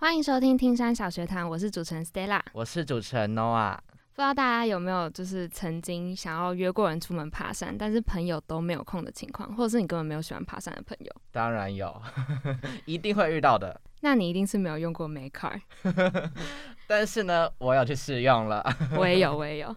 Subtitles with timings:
[0.00, 2.40] 欢迎收听听山小学堂，我是主持人 Stella。
[2.52, 3.74] 我是主持人 Noah。
[4.14, 11.12] 不知道大家有没有就是曾经想要约过人出门爬山，但是朋友都没有空的情况，或者是你根本没有喜欢爬山的朋友？
[11.32, 12.00] 当然有，
[12.86, 13.80] 一定会遇到的。
[14.00, 15.60] 那你一定是没有用过 Maker，
[16.86, 18.64] 但是呢，我有去试用了。
[18.96, 19.74] 我也有，我也有。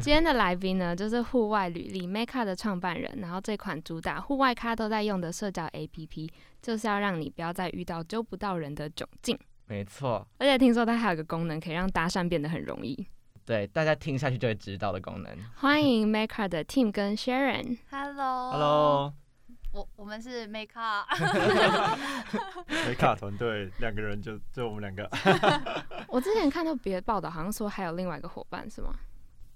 [0.00, 6.30] 今天的来宾呢，就是户外履历 Maker 的创办人，然后这款主打户外咖都在用的社交 APP，
[6.62, 9.36] 就是要让你不要再遇到揪不到人的窘境。
[9.66, 13.06] 没错，而且听说它还有个功能，可以让搭讪变得很容易。
[13.46, 15.36] 对，大家听下去就会知道的功能。
[15.56, 17.78] 欢迎 Maker 的 Team 跟 Sharon。
[17.90, 19.12] Hello，Hello，
[19.72, 25.10] 我我们是 Maker，Maker 团队两个人就就我们两个。
[26.08, 28.94] 我之前看到别的报道，好像说还有另外一个伙伴，是吗？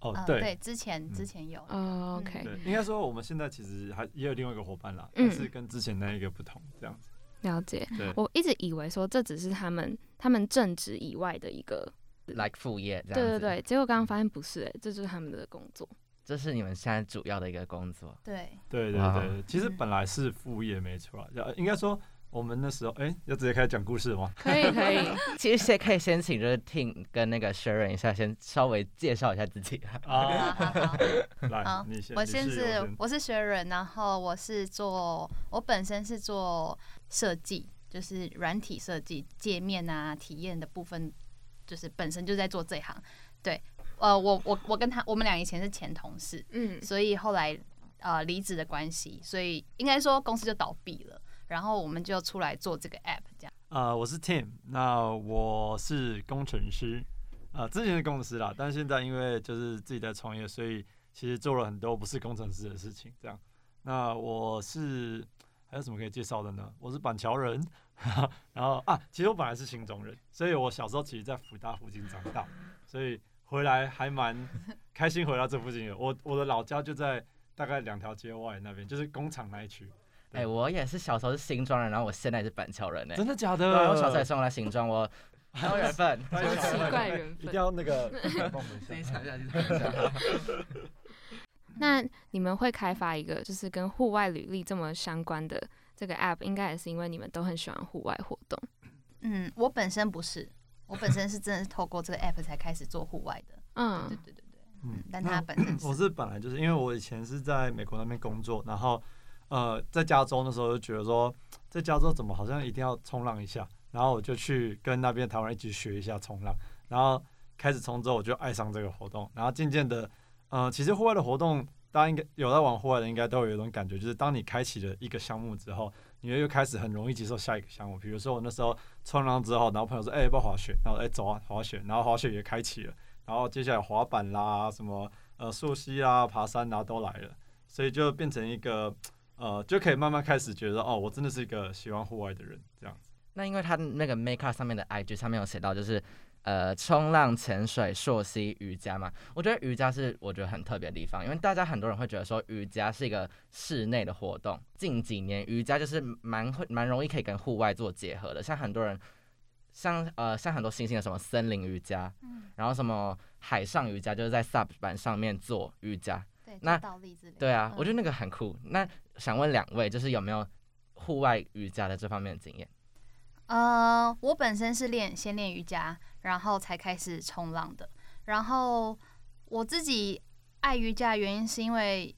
[0.01, 1.61] 哦，对对，之前之前有。
[1.69, 2.45] 哦，OK。
[2.65, 7.08] 应该说我们现在其实还也有另外一个伙伴啦，但是跟之前那一个不同，这样子。
[7.43, 7.89] 了解。
[8.17, 11.93] 我一直以为说这只是他们他们正职以外的一个。
[12.35, 15.89] like 副业这样对对对，结果刚刚发现不是哎，这就是他们的工作。
[16.27, 18.15] 这是你们现在主要的一个工作。
[18.23, 21.99] 对对对对，其实本来是副业没错，要应该说
[22.31, 24.33] 我们那时候哎，要直接开始讲故事吗？
[24.37, 24.99] 可以可以，
[25.39, 29.81] 其实先可以先请就是 Tim 跟那个 Sharon 一下，先稍微介绍一下自己。
[30.05, 30.97] 啊， 好，
[31.49, 32.17] 来，你先。
[32.17, 41.13] 我先是我是 Sharon，然后我是做我本身是做设计，就是软体设计界面啊体验的部分。
[41.67, 42.97] 就是本身就在做这一行，
[43.43, 43.63] 对，
[43.99, 47.55] 呃，我我我跟他，我们俩以前是前同事，嗯，所以后来
[47.99, 53.53] 呃离职的关系，所以应该说公司就倒闭了，然后我们就出来做这个 app 这样。
[53.71, 57.03] 呃，我是 Tim，那我是工程师，
[57.53, 63.39] 呃，之前是工程师啦，但现在因为就是自己在创业，所以其实做了很多不是工程师的事情，这样。
[63.83, 65.27] 那我是
[65.67, 66.73] 还有什么可以介绍的呢？
[66.79, 67.61] 我是板桥人。
[68.53, 72.47] 然后啊，其实我本来是新中人，所以我小时候其实，在福大附近长大，
[72.87, 74.49] 所以回来还蛮
[74.95, 75.99] 开心回到这附近的。
[75.99, 77.27] 我我的老家就在
[77.57, 79.91] 大概两条街外那边，就是工厂那一区。
[80.33, 83.15] 哎，我也是小时候是新庄人，然后我现在是板桥人呢。
[83.17, 83.67] 真的假的？
[83.91, 85.09] 我小时候也生活在新庄，我
[85.53, 88.11] 很有缘分，奇怪缘分，一定要那个。
[88.87, 90.13] 先想一下，先想一下。
[91.81, 95.61] 那你们会开发一个就是跟户外履历这么相关的？
[95.97, 98.57] 这个 app 应该也是因为你们都很喜欢户外活动。
[99.23, 100.49] 嗯，我本身不是，
[100.87, 103.55] 我本身是真的是透过这个 app 才开始做户外的。
[103.75, 109.03] 嗯，对对对对，嗯，但他本身我是本来就是因为我以前是在美国那边工作，然后
[109.49, 111.35] 呃在加州的时候就觉得说
[111.69, 116.55] 在加州怎么好像一定要冲浪一下，然后我就去跟那边台湾一起学一下冲浪，
[116.89, 117.23] 然后
[117.57, 120.11] 开始冲之后我就爱上这个活动，然后渐渐的，
[120.49, 121.67] 呃，其实户外的活动。
[121.91, 127.99] 大家应该有在玩户外的，应该都有一种感觉，就是当你开启了一个项目之后，你又开始很容易接受下一个项目。
[127.99, 128.77] 比如说我那时候
[129.07, 131.83] 冲浪之后，然后朋友说：“哎，要不要滑雪？”然后哎，走啊，滑雪。
[131.87, 132.93] 然后滑雪也开启了，
[133.25, 137.35] 然后接下来滑板啦，什么呃溯溪啊、爬山啊都来了，
[137.67, 138.95] 所以就变成一个
[139.39, 143.09] 呃，就可以慢慢开始觉得哦，我真的是一个喜欢户外的人这样子。
[143.35, 146.03] 那因为他那个 Make Up 上面的 IG 上面有写到，就是。
[146.43, 158.99] 呃，冲浪、潜水、溯溪、瑜伽嘛，我觉得瑜伽是我觉得很特别的地方，因为大家很多人会觉得说瑜伽是一个室内的活动，近几年瑜伽就是蛮会蛮容易可以跟户外做结合的，像很多人，
[159.73, 162.11] 像呃像很多新兴的什么森林瑜伽，
[162.55, 166.79] 然后什么海上瑜伽，就是在 SUP 板上面做瑜伽，对，那
[167.39, 168.57] 对啊，我觉得那个很酷。
[168.65, 170.47] 那想问两位，就是有没有
[170.95, 172.69] 户外瑜伽的这方面的经验？
[173.47, 175.99] 呃，我本身是练先练瑜伽。
[176.23, 177.89] 然后才开始冲浪的。
[178.25, 178.99] 然后
[179.47, 180.21] 我自己
[180.61, 182.15] 爱瑜伽的原因是因为，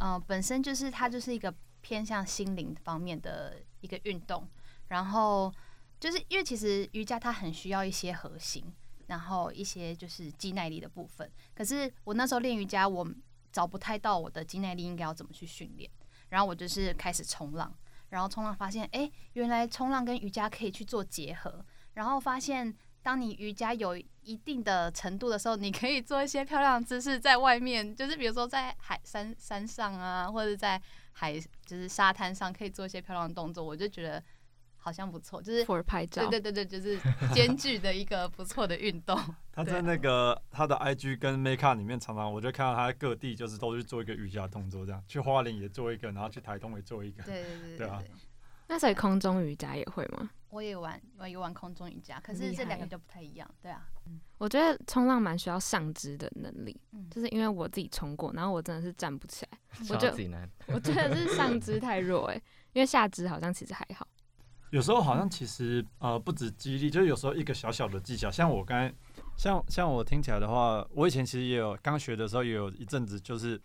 [0.00, 4.48] 呃，本身就是它就是一个偏向心灵方面的一个运动。
[4.88, 5.52] 然后
[6.00, 8.64] 就是因为其实瑜伽它很需要一些核心，
[9.08, 11.30] 然后一些就是肌耐力的部分。
[11.54, 13.06] 可是我那时候练瑜伽，我
[13.54, 15.90] 找不太到我的肌耐力应该要怎么去训练。
[16.28, 17.72] 然后我就是开始冲浪，
[18.10, 21.64] 然后冲浪发现，哎，原来冲浪跟瑜伽可以去做结合。
[21.94, 22.76] 然后发现。
[23.04, 30.80] 当你瑜伽有一定的程度的时候，你可以做一些漂亮的姿势，在外面，就是比如说在海山山上啊，或者在
[31.12, 34.24] 海就是沙滩上，可以做一些漂亮的动作，我就觉得
[34.84, 36.98] 好像不错，就是拍照，对对对对，就是
[37.32, 39.18] 兼具的一个不错的运动。
[39.50, 48.02] 他在那个他的 IG 跟 Make Up 里面，常常我就看到他各地就是都去做一个瑜伽动作，这样去花莲也做一个，然后去台东也做一个，对对对对啊。
[48.66, 50.28] 那所以空中瑜伽也会吗？
[50.50, 53.86] 我也玩，我也玩空中瑜伽，可是这两个就不太一样，对啊。
[54.36, 56.78] 我觉得冲浪蛮需要上肢的能力，
[57.10, 59.58] 就是因为我自己冲过，然后我真的是站不起来，
[59.88, 62.34] 我觉得我觉得是上肢太弱哎，
[62.74, 64.06] 因为下肢好像其实还好。
[64.74, 68.92] 有时候好像其实呃不止激励，就是有时候一个小小的技巧，像我刚
[69.36, 73.60] 像像我听起来的话，我以前其实也有刚学的时候也有一阵子就是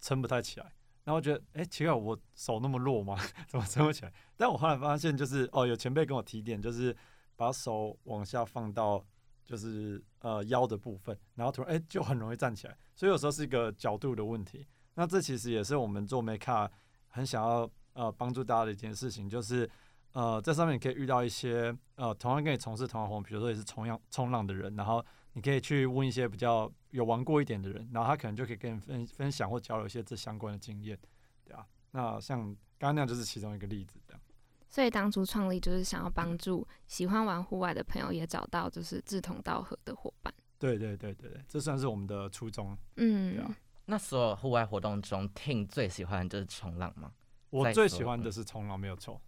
[0.00, 0.72] 撑不太起来，
[1.04, 3.18] 然后觉得哎、奇怪，我手那么弱吗？
[3.46, 4.12] 怎么撑不起来？
[4.34, 6.96] 但我后来发现就是哦，有前辈跟我提点，就是
[7.36, 9.04] 把手往下放到
[9.44, 14.66] 就是呃腰的部分，然后突然哎、就很容易站起来，所以有时候是一个角度的问题。
[14.94, 16.72] 那这其实也是我们做 make up
[17.08, 19.70] 很想要呃帮助大家的一件事情，就是
[20.16, 25.04] 呃在上面你可以遇到一些呃同样跟你从事同样活动，比如说也是冲浪冲浪的人，然后
[25.34, 30.98] 你可以去问一些比较有玩过一点的人，然后他可能就可以跟你分分享或交流一些这相关的经验，
[31.44, 31.66] 对啊。
[31.90, 32.38] 那像
[32.78, 34.22] 刚刚那样就是其中一个例子，这样。
[34.70, 40.32] 所以当初创立就是想要帮助喜欢玩户外的朋友，也找到就是志同道合的伙伴。
[40.58, 42.74] 对对对对对，这算是我们的初衷。
[42.96, 43.54] 嗯，对啊
[43.84, 47.12] 那所有户外活动中，Ting 最喜欢的就是冲浪吗？
[47.50, 49.20] 我最喜欢的是冲浪，没有错。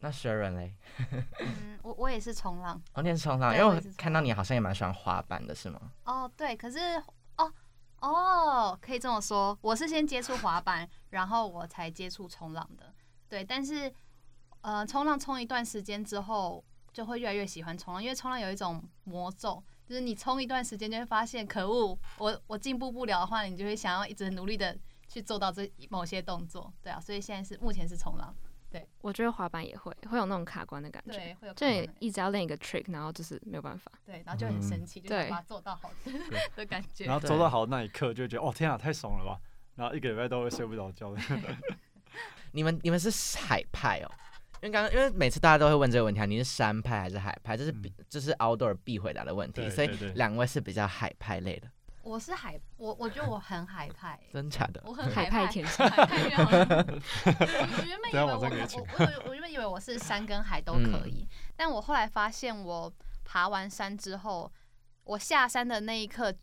[0.00, 0.74] 那 Sharon 嘞？
[1.40, 2.80] 嗯，我我也是冲浪。
[2.94, 5.80] 哦，你也是冲浪，因为我看到你好像也蛮喜欢滑板的，是吗？
[6.04, 6.78] 哦，对，可是
[7.36, 7.52] 哦
[8.00, 12.92] 哦，可以这么说，我是先接触滑板，然后我才接触冲浪的。
[13.28, 13.92] 对，但是
[14.62, 24.76] 呃，冲浪冲一段时间之后，就会越来越喜欢冲浪，因为冲浪有一种魔咒，就是你冲一段时间就会发现，可恶，我我进步不了的话，你就会想要一直努力的
[25.06, 26.72] 去做到这某些动作。
[26.82, 28.34] 对啊，所以现在是目前是冲浪，
[29.00, 31.66] 我觉得滑板也会会有那种卡关的感觉，对，会有就
[31.98, 33.90] 一直要练一个 trick，然后就是没有办法。
[34.04, 36.12] 对，然后就很生气，对把它做到好的
[36.56, 37.04] 的感觉。
[37.04, 39.40] 然后做到好那一刻，就会觉得哦天啊，太爽了吧！
[39.74, 41.20] 然后一个礼拜都会睡不着觉的。
[42.52, 44.10] 你们你们是海派哦？
[44.62, 47.56] 因为刚刚因为每次大家都会问这个问题啊，你是山派还是海派？
[47.56, 51.70] 这是必这是 outdoor 必回答的问题，所以对对对两位是比较海派类的，
[52.02, 54.10] 我是海，我我觉得我很海派。
[54.12, 54.82] 欸、 真假的？
[54.84, 61.26] 我很海害怕派天生海派好像我我原本以为 我我我原本以为我是山跟海都可以，
[61.56, 62.92] 但我后来发现我
[63.24, 64.50] 爬完山之后，
[65.04, 66.34] 我下山的那一刻，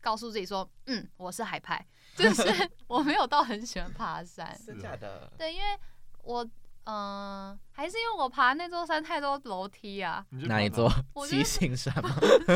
[0.00, 1.84] 告诉自己说，嗯，我是海派，
[2.16, 2.42] 就是
[2.88, 4.58] 我没有到很喜欢爬山。
[4.66, 5.30] 真假的？
[5.36, 5.78] 对，因为
[6.22, 6.48] 我
[6.84, 10.90] 嗯、呃还是因为我爬那座山太多楼梯啊，哪一座？
[11.14, 12.10] 我就七是星山吗？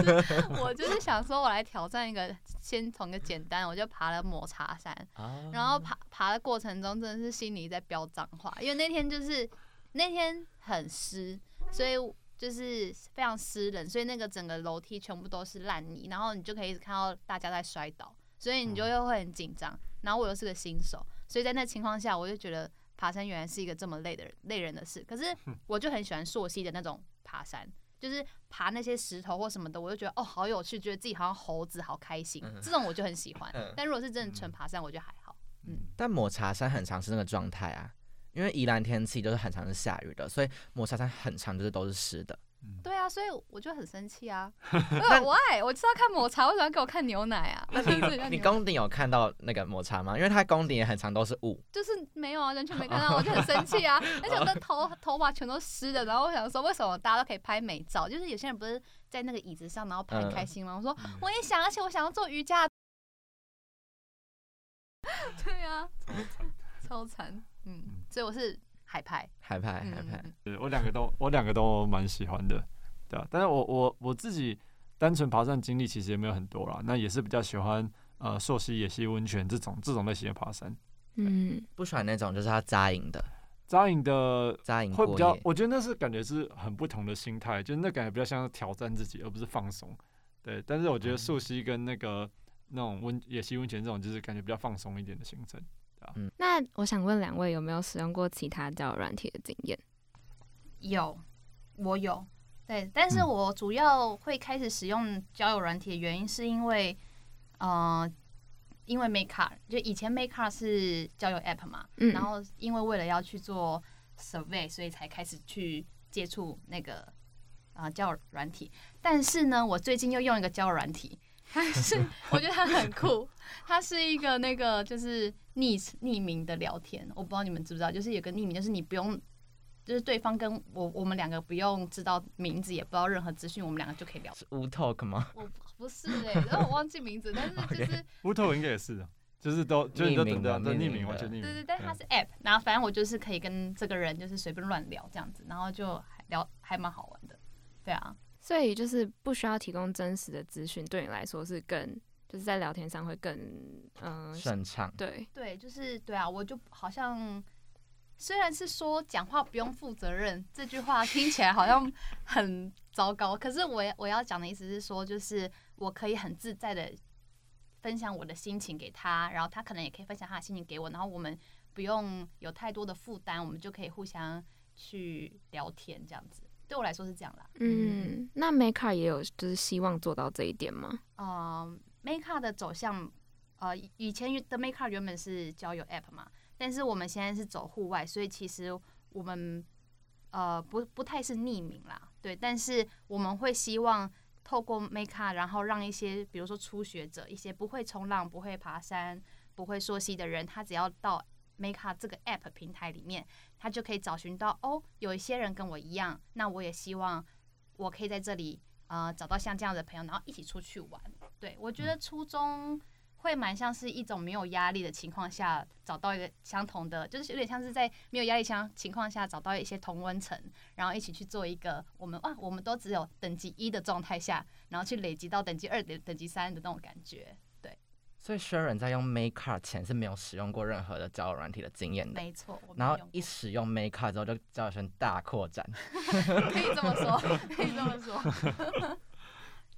[0.63, 4.93] 我就是想说，我来挑战一个，先从一个简单，我就爬了抹茶山。
[5.15, 9.49] 啊然后爬爬的过程中，真的是心里在飙脏话，因为那天就是
[9.93, 11.39] 那天很湿，
[11.73, 11.95] 所以
[12.37, 19.77] 就是非常湿冷，所以那个整个楼梯全部都是烂泥，然后你就可以一直看到大家在摔倒，所以你就又会很紧张。
[20.03, 25.05] 然后我又是个新手，所以在那情况下，我就觉得爬山原来是一个这么累的人累人的事。
[25.07, 25.25] 可是
[25.67, 27.71] 我就很喜欢溯溪的那种爬山。
[27.99, 32.43] 就是爬那些石头或什么的，我就觉得哦好有趣，觉得自己好像猴子，好开心。
[32.45, 33.73] 嗯这种我就很喜欢嗯。
[33.75, 35.35] 但如果是真的纯爬山，我觉得还好。
[35.67, 37.91] 嗯但抹茶山很常是那个状态啊，
[38.33, 42.39] 因为宜兰天气就是很常是下雨的，所以抹茶山很长就是都是湿的。
[42.67, 44.53] 嗯对啊，所以我就很生气啊！
[45.23, 47.67] 我爱，我就是要看抹茶，为什么要给我看牛奶啊？
[47.73, 50.17] 那你你宫顶有看到那个抹茶吗？
[50.17, 51.61] 因为它宫顶也很长都是雾。
[51.73, 54.01] 就是没有啊，完全没看到， 我就很生气啊！
[54.23, 58.09] 而且我的头头发全都湿的，然后我想说，为什么大家都可以拍美照？
[58.09, 60.77] 就是有些人不是在那个椅子上，然后拍开心吗？
[60.77, 62.69] 我说嗯我也想，而且我想要做瑜伽。
[65.45, 65.89] 对啊，
[66.87, 68.59] 超惨，嗯，所以我是
[68.97, 72.67] 海派，海派嗯海派，嗯对我两个都我两个都蛮喜欢的，
[73.09, 73.27] 对啊。
[73.31, 74.59] 但是我我我自己
[74.97, 77.89] 单纯爬山经历其实也没有很多啦，那也是比较喜欢
[78.19, 80.75] 呃溯溪、野溪温泉这种这种类型的爬山。
[81.17, 83.23] 嗯，不喜欢那种就是他扎营的，
[83.67, 85.37] 扎营的扎营会比较，。
[85.45, 89.95] 我觉得那是感觉是很不同的心态，就是那感觉比较像是挑战自己，而不是放松。
[90.43, 92.31] 对，但是我觉得溯溪跟那个
[92.69, 95.61] 那种温野溪温泉这种，就是感觉比较放松一点的行程。
[96.39, 99.79] 那我想问两位有没有使用过其他交友软体的经验？
[100.81, 101.19] 有，
[101.77, 102.25] 我有，
[102.67, 106.97] 对，但是嗯我主要会开始使用交友软体的原因，是因为，
[107.59, 108.09] 呃，
[108.85, 113.83] 因为 Makeup，就以前 Makeup 是交友 App 嘛，嗯，然后因为为了要去做
[114.19, 117.01] survey，所以才开始去接触那个
[117.73, 118.71] 啊、呃交友软体。
[119.01, 121.19] 但是呢，我最近又用一个交友软体，
[121.53, 123.29] 它 是我觉得他很酷，
[123.67, 129.21] 他是一个那个就是匿匿名的聊天，我不知道你们知不知道，就是有个匿名，就是你不用。
[129.85, 134.35] 就是对方跟我我们两个不用知道名字，也不知道任何资讯，我们两个就可以聊。
[134.35, 135.31] 是乌 talk 吗？
[135.37, 135.49] 我
[135.79, 139.09] 不是哎、然后我忘记名字，但是就是 W Talk 应该也是的，
[139.41, 141.43] 就是都就是你都匿名的等等匿名，匿名完全匿名。
[141.43, 147.39] 对对，但是它嗯是 app，然后反正我就是可以跟这个人就是随便乱聊这样子，然后就还聊还蛮好玩的，
[147.85, 148.13] 对啊，
[148.47, 153.37] 所以就是不需要提供真实的资讯，对你来说是更就是在聊天上会更
[154.03, 154.89] 嗯、顺畅。
[154.97, 157.43] 对，对，就是对啊，我就好像
[158.17, 166.95] 虽然是说讲话不用负责任这句话听起来好像 很糟糕，可是我我要讲的意思是说，就是我可以很自在的
[167.83, 171.37] 分享我的心情给他，然后他可能也可以分享他的心情给我，然后我们
[171.75, 174.41] 不用有太多的负担，我们就可以互相
[174.77, 176.43] 去聊天这样子。
[176.69, 177.49] 对我来说是这样啦。
[177.61, 180.99] 嗯，那 Maker 也有就是希望做到这一点吗？
[181.17, 183.11] 呃，Maker 的走向，
[183.59, 188.79] 呃，以前的 Maker 原本是交友 App 嘛，但是我们现在是走户外，所以其实
[189.11, 189.65] 我们
[190.31, 194.11] 呃不不太是匿名啦，对，但是我们会希望
[194.43, 199.23] 透过 Make Up，然后让一些比如说初学者，一些不会冲浪、不会爬山、
[199.55, 201.25] 不会溯溪的人，他只要到
[201.59, 203.27] Makeup 这个 App 平台里面，
[203.59, 207.25] 他就可以找寻到哦，有一些人跟我一样，那我也希望
[207.77, 211.01] 我可以在这里呃找到像这样的朋友，然后一起出去玩。
[211.39, 212.81] 对我觉得初衷
[213.19, 220.39] 会蛮像是一种没有压力的情况下找到一个相同的，就是有点像是在没有压力相情况下找到一些同温层，
[220.77, 227.37] 然后一起去做一个我们哇，我们都只有等级一的状态下，然后去累积到等级二的等级三的那种感觉。
[228.27, 232.61] 所以 Sharon 在用 Makeup 前是没有使用过任何的交友软体的经验的，没错。
[232.75, 235.65] 然后一使用 Makeup 之后，就交友圈大扩展。
[235.95, 237.17] 可以这么说，
[237.55, 238.21] 可以这么说，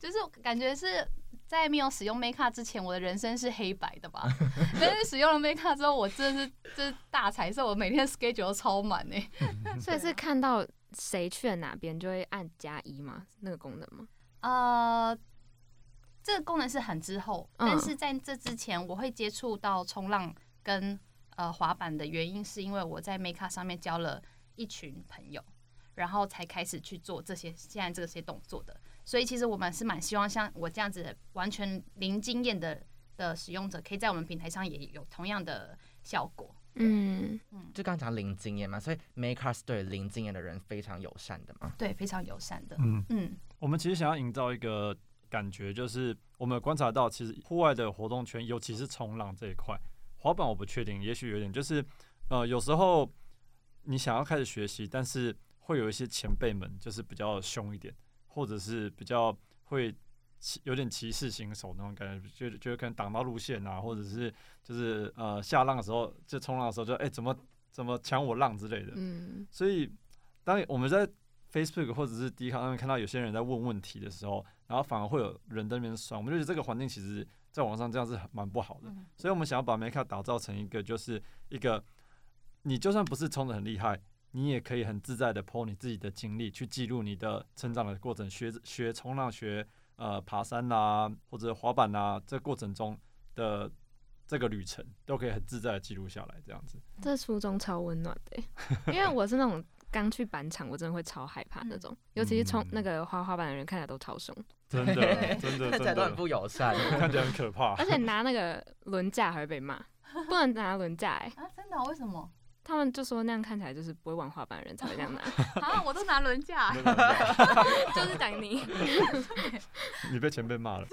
[0.01, 1.07] 就是感觉是
[1.47, 4.27] 在没有使用 Make Up 之前，我的人生是黑白的吧。
[4.81, 9.31] 但是使用了 Make Up 之后，我真的是就是大彩色，我每天 schedule 都超满呢、
[9.79, 10.67] 所以是看到
[10.99, 13.27] 谁去了哪边就会按加一吗？
[13.41, 14.09] 那个功能吗？
[14.41, 15.19] 呃，
[16.29, 21.01] 这个功能是很之后，嗯但是在这之前，我会接触到冲浪跟
[21.37, 24.23] 呃滑板的原因，是因为我在 Make Up 上面交了
[24.55, 25.43] 一群朋友，
[25.95, 28.79] 然后才开始去做这些现在这些动作的。
[29.07, 32.85] 所以其实我们是蛮希望像我这样子完全零经验的
[33.17, 36.55] 的使用者，可以在我们平台上也有同样的效果。
[36.75, 37.41] 嗯，
[37.73, 41.73] 就刚刚讲零经验嘛，所以 Makeup 是对零经验的人非常友善的嘛。
[41.79, 42.77] 对，非常友善的。
[42.79, 44.95] 嗯，嗯，我们其实想要营造一个
[45.29, 49.79] 感觉，就是我们有观察到，其实户外的活动圈，尤其是冲浪这一块，
[50.17, 51.85] 滑板我不确定，也许有点就是，
[52.31, 53.11] 呃，有时候
[53.85, 57.95] 你想要开始学习，但是会有一些前辈们就是比较凶一点，
[58.27, 59.95] 或者是比较会
[60.39, 64.33] 歧有点歧视新手那种感觉，就就可能挡到路线啊，或者是
[64.63, 67.37] 就是呃下浪的时候，就冲浪的时候就哎、怎么
[67.71, 69.93] 怎么抢我浪之类的，嗯，所以，
[70.43, 71.07] 当我们在
[71.53, 78.89] Facebook 或者是 D 卡上面看到有些人在问问题的时候，然后反而会有人在那边酸，我们就觉得这个环境其实在网上这样是蛮不好的。
[78.89, 81.85] 嗯所以我们想要把 Make Up 打造成一个，就是一个
[82.63, 84.01] 你就算不是冲的很厉害，
[84.33, 92.97] 你也可以很自在的 PO 你自己的经历，去记录你的成长的过程，学学冲浪、学呃爬山啦、或者滑板啦，这过程中
[93.35, 93.71] 的
[94.27, 96.79] 这个旅程都可以很自在的记录下来，这样子。
[97.01, 104.37] 这初衷超温暖的欸，因为我是那种刚去板场，我真的会超害怕那种，尤其是冲那个滑滑板的人，看起来都超凶，
[104.69, 104.95] 真的，
[105.41, 106.75] 真的，看起来真的，都很不友善。
[106.99, 107.75] 看起来很可怕。
[107.77, 109.83] 而且拿那个轮架还会被骂，
[110.29, 112.31] 不能拿轮架哎、啊，真的哦、为什么？
[112.65, 115.23] 他们就说那样看起来就是不会玩滑板的人才会这样拿，
[115.67, 116.71] 啊，我都拿轮架。
[117.95, 118.63] 就是讲你。
[120.13, 120.87] 你被前辈骂了，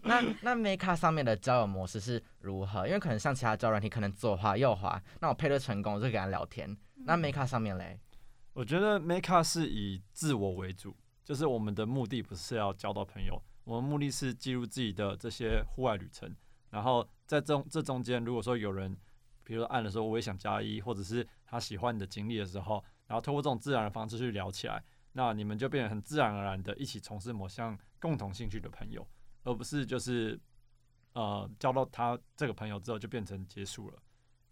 [0.00, 2.86] 那那 Makeup 上面的交友模式是如何？
[2.86, 6.74] 因为可能像其他交友软体，可能左滑右滑，那我配对成功我就跟他聊天。
[7.04, 8.00] 那 Makeup 上面嘞，
[8.54, 10.96] 我觉得 Make Up 是以自我为主，
[11.30, 16.28] 就是我们的目的不是要交到朋友，我们目的是记录自己的这些户外旅程，
[16.70, 18.98] 然后在中这中间，如果说有人，
[19.44, 24.82] 比如说按的时候我也想加一，或者是他喜欢你的经历的时候，然后透过这种自然的方式去聊起来，
[25.12, 29.06] 那你们就变得很自然而然的一起从事某项共同兴趣的朋友，
[29.44, 30.36] 而不是就是
[31.12, 34.02] 呃交到他这个朋友之后就变成结束了，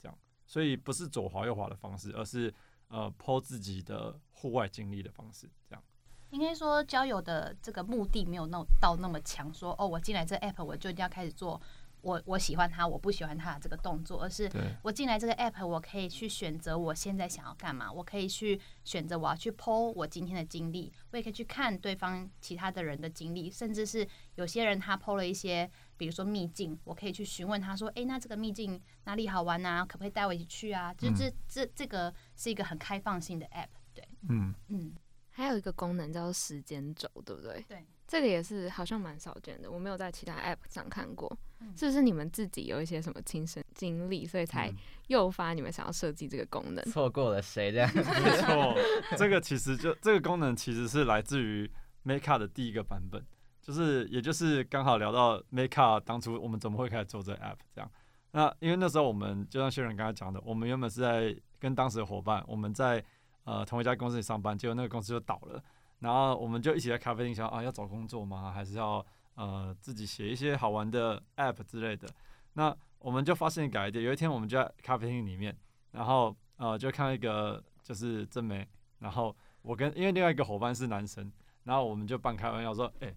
[0.00, 0.16] 这样，
[0.46, 2.54] 所以不是左滑右滑的方式，而是
[2.86, 5.82] 呃剖自己的户外经历的方式，这样。
[6.30, 11.60] 应该说交友的这个目的没有那到那么强，说哦，我进来这个 app 我就一定要开始做
[12.00, 14.48] 我我喜欢他，我不喜欢他的这个动作，而是，
[14.82, 24.06] 我进来这个 app，我可以去选择我现在想要干嘛，我可以去选择我要去 PO 我今天的经历，我也可以去看对方其他的人的经历，甚至是
[24.36, 29.84] 有些人他 PO 了一些，比如说秘境，我可以去询问他说，诶，那这个秘境哪里好玩啊？
[29.84, 30.94] 可不可以带我一起去啊？
[30.94, 34.94] 就这这这个是一个很开放性的 app，对，嗯，嗯，
[35.38, 37.64] 还有一个功能叫做时间轴，对不对？
[37.68, 41.30] 对，这个也是好像蛮少见的，我没有在其他 app 上看过。
[41.60, 44.76] 嗯是不是你们自己有一些什么亲身经历，所以才嗯
[45.06, 46.84] 诱发你们想要设计这个功能？
[46.86, 47.88] 错过了谁这样？
[47.94, 48.76] 没错，
[49.16, 51.70] 这个其实就这个功能其实是来自于
[52.02, 53.24] Make Up 的第一个版本，
[53.62, 57.88] 就是也就是刚好聊到 Make Up 当初我们怎么会开始做这个 app 这样。
[58.32, 63.04] 那因为那时候我们就像薛仁刚才讲的，我们原本是在跟当时的伙伴，我们在
[63.48, 65.62] 呃同一家公司里上班，结果那个公司就倒了，
[66.00, 68.52] 然后我们就一起在咖啡厅想啊要找工作吗？
[68.52, 69.04] 还是要
[69.36, 72.06] 呃自己写一些好玩的 app 之类的？
[72.52, 75.56] 那我们就发现一个 idea，有一天我们就在咖啡厅里面，
[75.92, 81.32] 然后呃就看到一个就是真美，然后我跟因为另外一个伙伴是男生，
[81.64, 83.14] 然后我们就半开玩笑说，哎、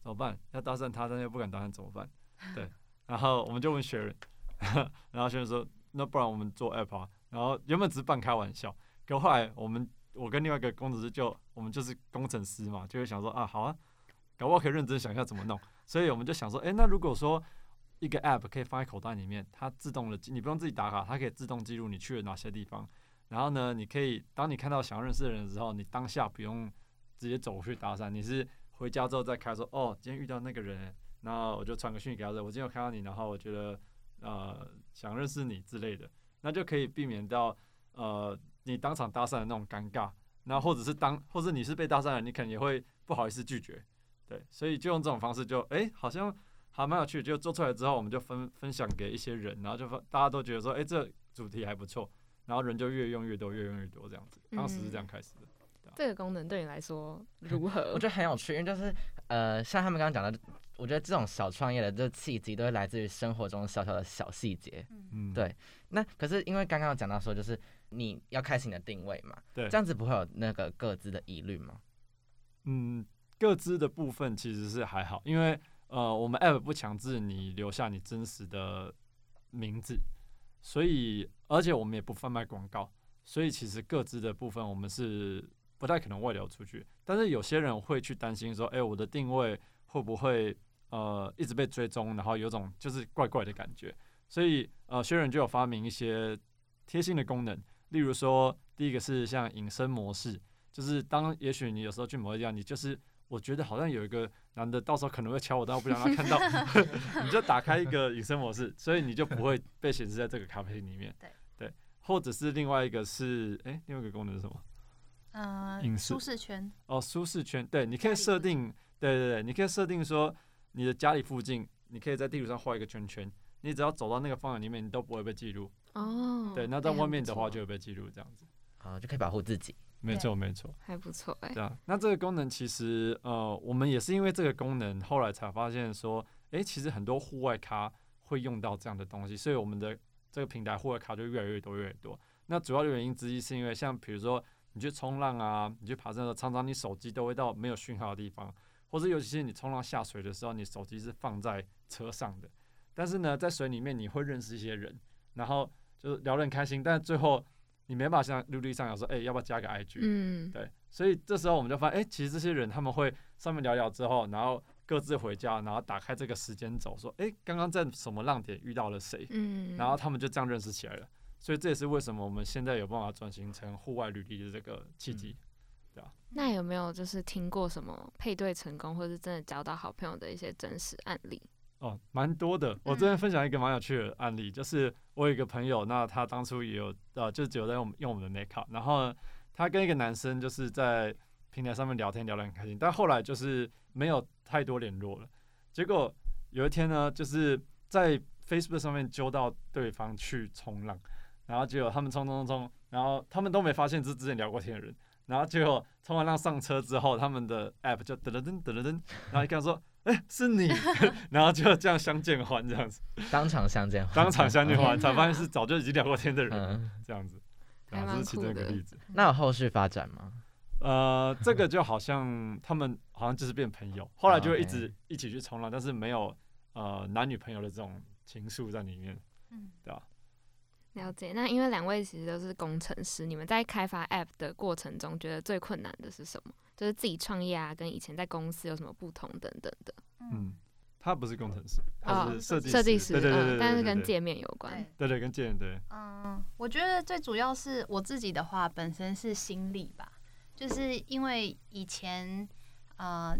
[0.00, 0.38] 怎么办？
[0.52, 2.08] 要搭讪他，但又不敢搭讪怎么办？
[2.54, 2.68] 对，
[3.06, 4.14] 然后我们就问学人，
[5.10, 7.08] 然后学人说，那不然我们做 app 啊？
[7.30, 8.74] 然后原本只是半开玩笑，
[9.06, 13.76] 可后来我们我跟另外一个工程师就我们就是工程师嘛，就会想说啊好啊，
[14.38, 17.42] 搞不好可以认真想一下怎么弄，所以我们就想说，哎、那如果说
[17.98, 22.88] 一个 app 可以放在口袋里面，它自动的，你不用自己打卡，它可以自动记录你去了哪些地方。
[23.28, 26.70] 然后呢，你可以当你看到想要认识的人的时候，你当下不用
[27.16, 33.80] 直接走过去搭讪，你是回家之后再开说，哦，今天遇到那个人，然后我就传个讯息给他说，我今天有看到你，然后我觉得
[34.20, 37.56] 呃想认识你之类的，那就可以避免到
[37.92, 40.10] 呃你当场搭讪的那种尴尬。
[40.44, 43.80] 那或者是当，或者你是被搭讪的人，你可能也会不好意思拒绝，
[44.26, 46.36] 对，所以就用这种方式就，哎，好像
[46.72, 47.22] 还蛮有趣。
[47.22, 52.10] 就做出来之后，我们就分分享给一些人，然后就发大家都觉得说，哎，这主题还不错，
[52.46, 54.40] 然后人就越用越多，越用越多这样子。
[54.50, 55.42] 当时是这样开始的。
[55.94, 57.80] 这个功能对你来说如何？
[57.94, 58.92] 我觉得很有趣，因为就是
[59.28, 60.36] 呃，像他们刚刚讲的，
[60.76, 64.84] 我觉得这种小创业的这契机都会来自于生活中小小的小细节。
[65.12, 65.54] 嗯，对
[65.90, 67.56] 那可是因为刚刚有讲到说，就是
[67.92, 71.80] 你要开始你的定位嘛，对这样子不会有那个各自的疑虑吗？
[72.64, 73.04] 嗯，
[73.38, 75.58] 各自的部分其实是还好，因为
[75.88, 78.94] 呃，我们 app 不强制你留下你真实的
[79.50, 79.98] 名字，
[80.60, 82.90] 所以而且我们也不贩卖广告，
[83.24, 85.44] 所以其实各自的部分我们是
[85.76, 86.86] 不太可能外流出去。
[87.04, 90.56] 但是有些人会去担心说，哎、我的定位会不会
[90.88, 93.94] 呃一直被追踪，然后有种就是怪怪的感觉，
[94.28, 96.38] 所以呃，薛仁就有发明一些
[96.86, 97.60] 贴心的功能，
[97.92, 100.40] 例如说第一个是像隐身模式。
[100.72, 106.38] 就是当也许你有时候去某一地方，你就是我觉得好像有一个男的，到时候可能会敲我，但我不想让他看到，
[107.22, 111.14] 你就打开一个隐身模式，所以你就不会被显示在这个咖啡厅里面。
[111.20, 114.62] 对对，或者是另外一个是，哎、另外一个功能是什么？
[115.32, 117.66] 嗯、隐舒适圈，哦，舒适圈。
[117.66, 120.34] 对，你可以设定，对对对，你可以设定说
[120.72, 125.70] 你的家里附近，你可以在地图上画一个圈圈，你只要走到那个方向里面，你都不会被记录。
[125.94, 128.44] 哦，对，那哎在外面的话就会被记录，这样子。
[128.78, 129.74] 啊、就可以保护自己。
[130.00, 130.74] 没错，没错。
[130.80, 139.96] 还不错哎、对啊，那这个功能其实呃，我们也是因为这个功能，后来才发现说，诶，其实很多户外咖会用到这样的东西，所以我们的
[140.32, 142.18] 这个平台户外咖就越来越多越来越多。
[142.46, 148.52] 那主要的原因之一是因为像比如说你去冲浪啊，你去爬山的时候，常常你手机都会到没有讯号的地方，
[148.90, 152.50] 或者尤其是你冲浪下水的时候，你手机是放在车上的，
[152.92, 154.98] 但是呢，在水里面你会认识一些人，
[155.34, 157.44] 然后就是聊得很开心，但是最后
[157.86, 159.98] 你没办法像陆地上有说，诶，要不要加个 IG？
[160.00, 171.08] 嗯，对，所以这时候我们就发现，哎、其实这些人他们会上面聊聊之后，然后各自回家，然后打开这个时间轴，说，哎、刚刚在什么浪点遇到了谁，嗯，然后他们就这样认识起来了。
[171.38, 175.36] 所以这也是为什么我们现在有办法转型成户外履历的这个契机。
[176.34, 181.38] 那有没有就是听过什么配对成功，或是真的交到好朋友的一些真实案例？
[181.80, 182.74] 哦，蛮多的。
[182.84, 189.14] 我这边分享一个蛮有趣的案例，就是我有一个朋友，那他当初也有呃，就只有在用用我们的 Make Up，然后
[189.52, 191.14] 他跟一个男生就是在
[191.50, 195.28] 平台上面聊天聊得很开心，但后来就是没有太多联络了。
[195.72, 196.14] 结果
[196.50, 200.98] 有一天呢，就是在 Facebook 上面揪到对方去冲浪，
[201.46, 204.94] 然后结果他们冲冲冲冲，然后他们都没发现是之前聊过天的人，
[205.26, 209.82] 然后结果冲完浪上车之后，他们的 App 就噔噔噔噔噔噔，然后一看说。
[210.04, 210.68] 哎、是你，
[211.30, 217.40] 然后就这样相见欢，这样子，当场相见，当场相见欢，才发现是早就已经聊过天的人，嗯，这样子，
[217.88, 218.98] 然后，这是其中一个例子。
[219.14, 220.32] 那有后续发展吗？
[220.80, 226.36] 呃，这个就好像他们好像就是变朋友， 后来就会一直一起去冲浪，但是没有
[226.72, 229.16] 呃男女朋友的这种情愫在里面，
[229.50, 230.02] 嗯，对吧、
[230.94, 231.32] 了解。
[231.32, 236.52] 那因为两位其实都是工程师，你们在开发 App 的过程中，觉得最困难的是什么？
[236.82, 239.94] 就是自己创业啊，跟以前在公司有什么不同等等的。
[240.18, 240.52] 嗯，
[240.98, 245.06] 他不是工程师，他哦是设计设计师，对对对对对嗯，但是跟界面有关对。
[245.06, 250.10] 对跟界面对，嗯，我觉得最主要是我自己的话，本身是心理吧，
[250.56, 252.48] 就是因为以前，
[252.96, 253.38] 呃，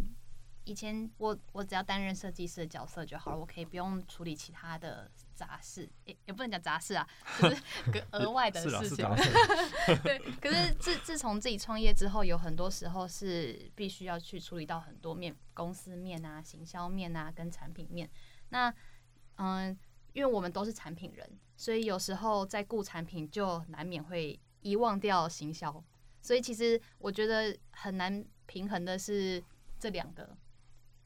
[0.64, 7.06] 以前我我只要担任设计师的角色就好了，我可以不用处理其他的杂事，也也不能讲杂事啊，
[7.40, 7.62] 就是
[8.12, 9.98] 额外的事情是啦是啦。
[10.04, 18.08] 对，可是自自从自己创业之后，有很多时候是必须要去处理到很多面，公司面啊、行销面啊跟产品面。
[18.50, 18.72] 那
[19.36, 19.76] 嗯，
[20.12, 25.82] 因为我们都是产品人，所以有时候在顾产品就难免会遗忘掉行销，
[26.20, 29.42] 所以其实我觉得很难平衡的是
[29.80, 30.36] 这两个，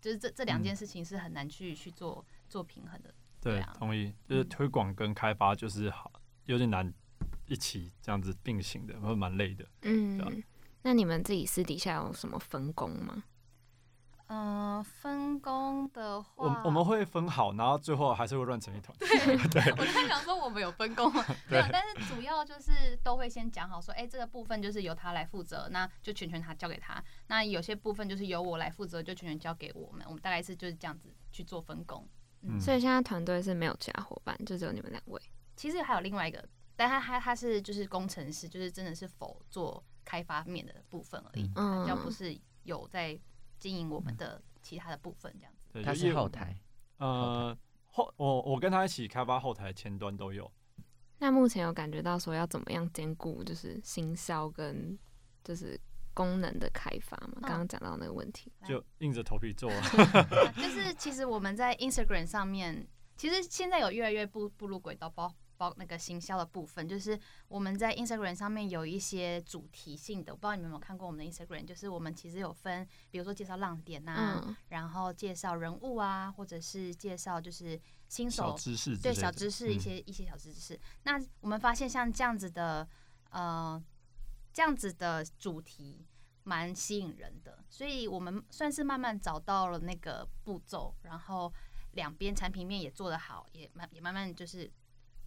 [0.07, 3.13] 就是这这两件嗯事情是很难去去做做平衡的。
[3.41, 6.13] 对同意，就是嗯推广跟开发就是好
[6.45, 6.95] 有点难
[7.47, 9.69] 一起这样子并行的，会蛮累的。
[9.83, 10.41] 嗯，
[10.83, 13.25] 那你们自己私底下有什么分工吗？
[14.29, 18.97] 嗯、分工的话，我我们会分好，然后最后还是会乱成一团。
[18.99, 21.25] 对我在想说我们有分工吗？
[21.49, 27.03] 没有对，但是主要就是都会先讲好说，哎、这个部分就是由他来负责，那就全权他交给他。
[27.29, 30.05] 那有些部分就是由我来负责，就全权交给我们。
[30.07, 32.07] 我们大概是就是这样子去做分工。
[32.43, 35.21] 嗯所以现在团队是没有其他伙伴，就只有你们两位。
[35.57, 36.45] 其实还有另外一个，
[36.77, 43.19] 但他他他是就是工程师，就是真的是否做开发面的部分而已，嗯比较不是有在
[43.59, 45.69] 经营我们的其他的部分这样子。
[45.73, 46.57] 对，他是后台，
[46.99, 50.51] 呃后我我跟他一起开发后台前端都有。
[51.19, 54.99] 那目前有感觉到说要怎么样兼顾就是行销跟
[55.43, 55.81] 就是
[56.13, 57.39] 功能的开发嘛？
[57.43, 58.53] 刚刚讲到那个问题。
[58.67, 59.71] 就硬着头皮做。
[59.71, 59.83] 啊
[60.57, 80.79] 就是其实我们在 Instagram 上面，其实现在有越来越步步入轨道，包包那个行销的部分，就是我们在 Instagram 上面有一些主题性的，我不知道你们有没有看过我们的 Instagram，就是我们其实有分，比如说介绍浪点啊，嗯然后介绍人物啊，或者是介绍就是新小手知识对小知识一嗯些、一些小知识。
[81.03, 82.87] 那我们发现像这样子的
[83.31, 83.83] 呃
[84.53, 86.07] 这样子的主题
[86.45, 91.53] 蛮吸引人的，所以我们算是慢慢找到了那个步骤，然后
[91.93, 94.71] 两边产品面也做得好，也慢也慢慢就是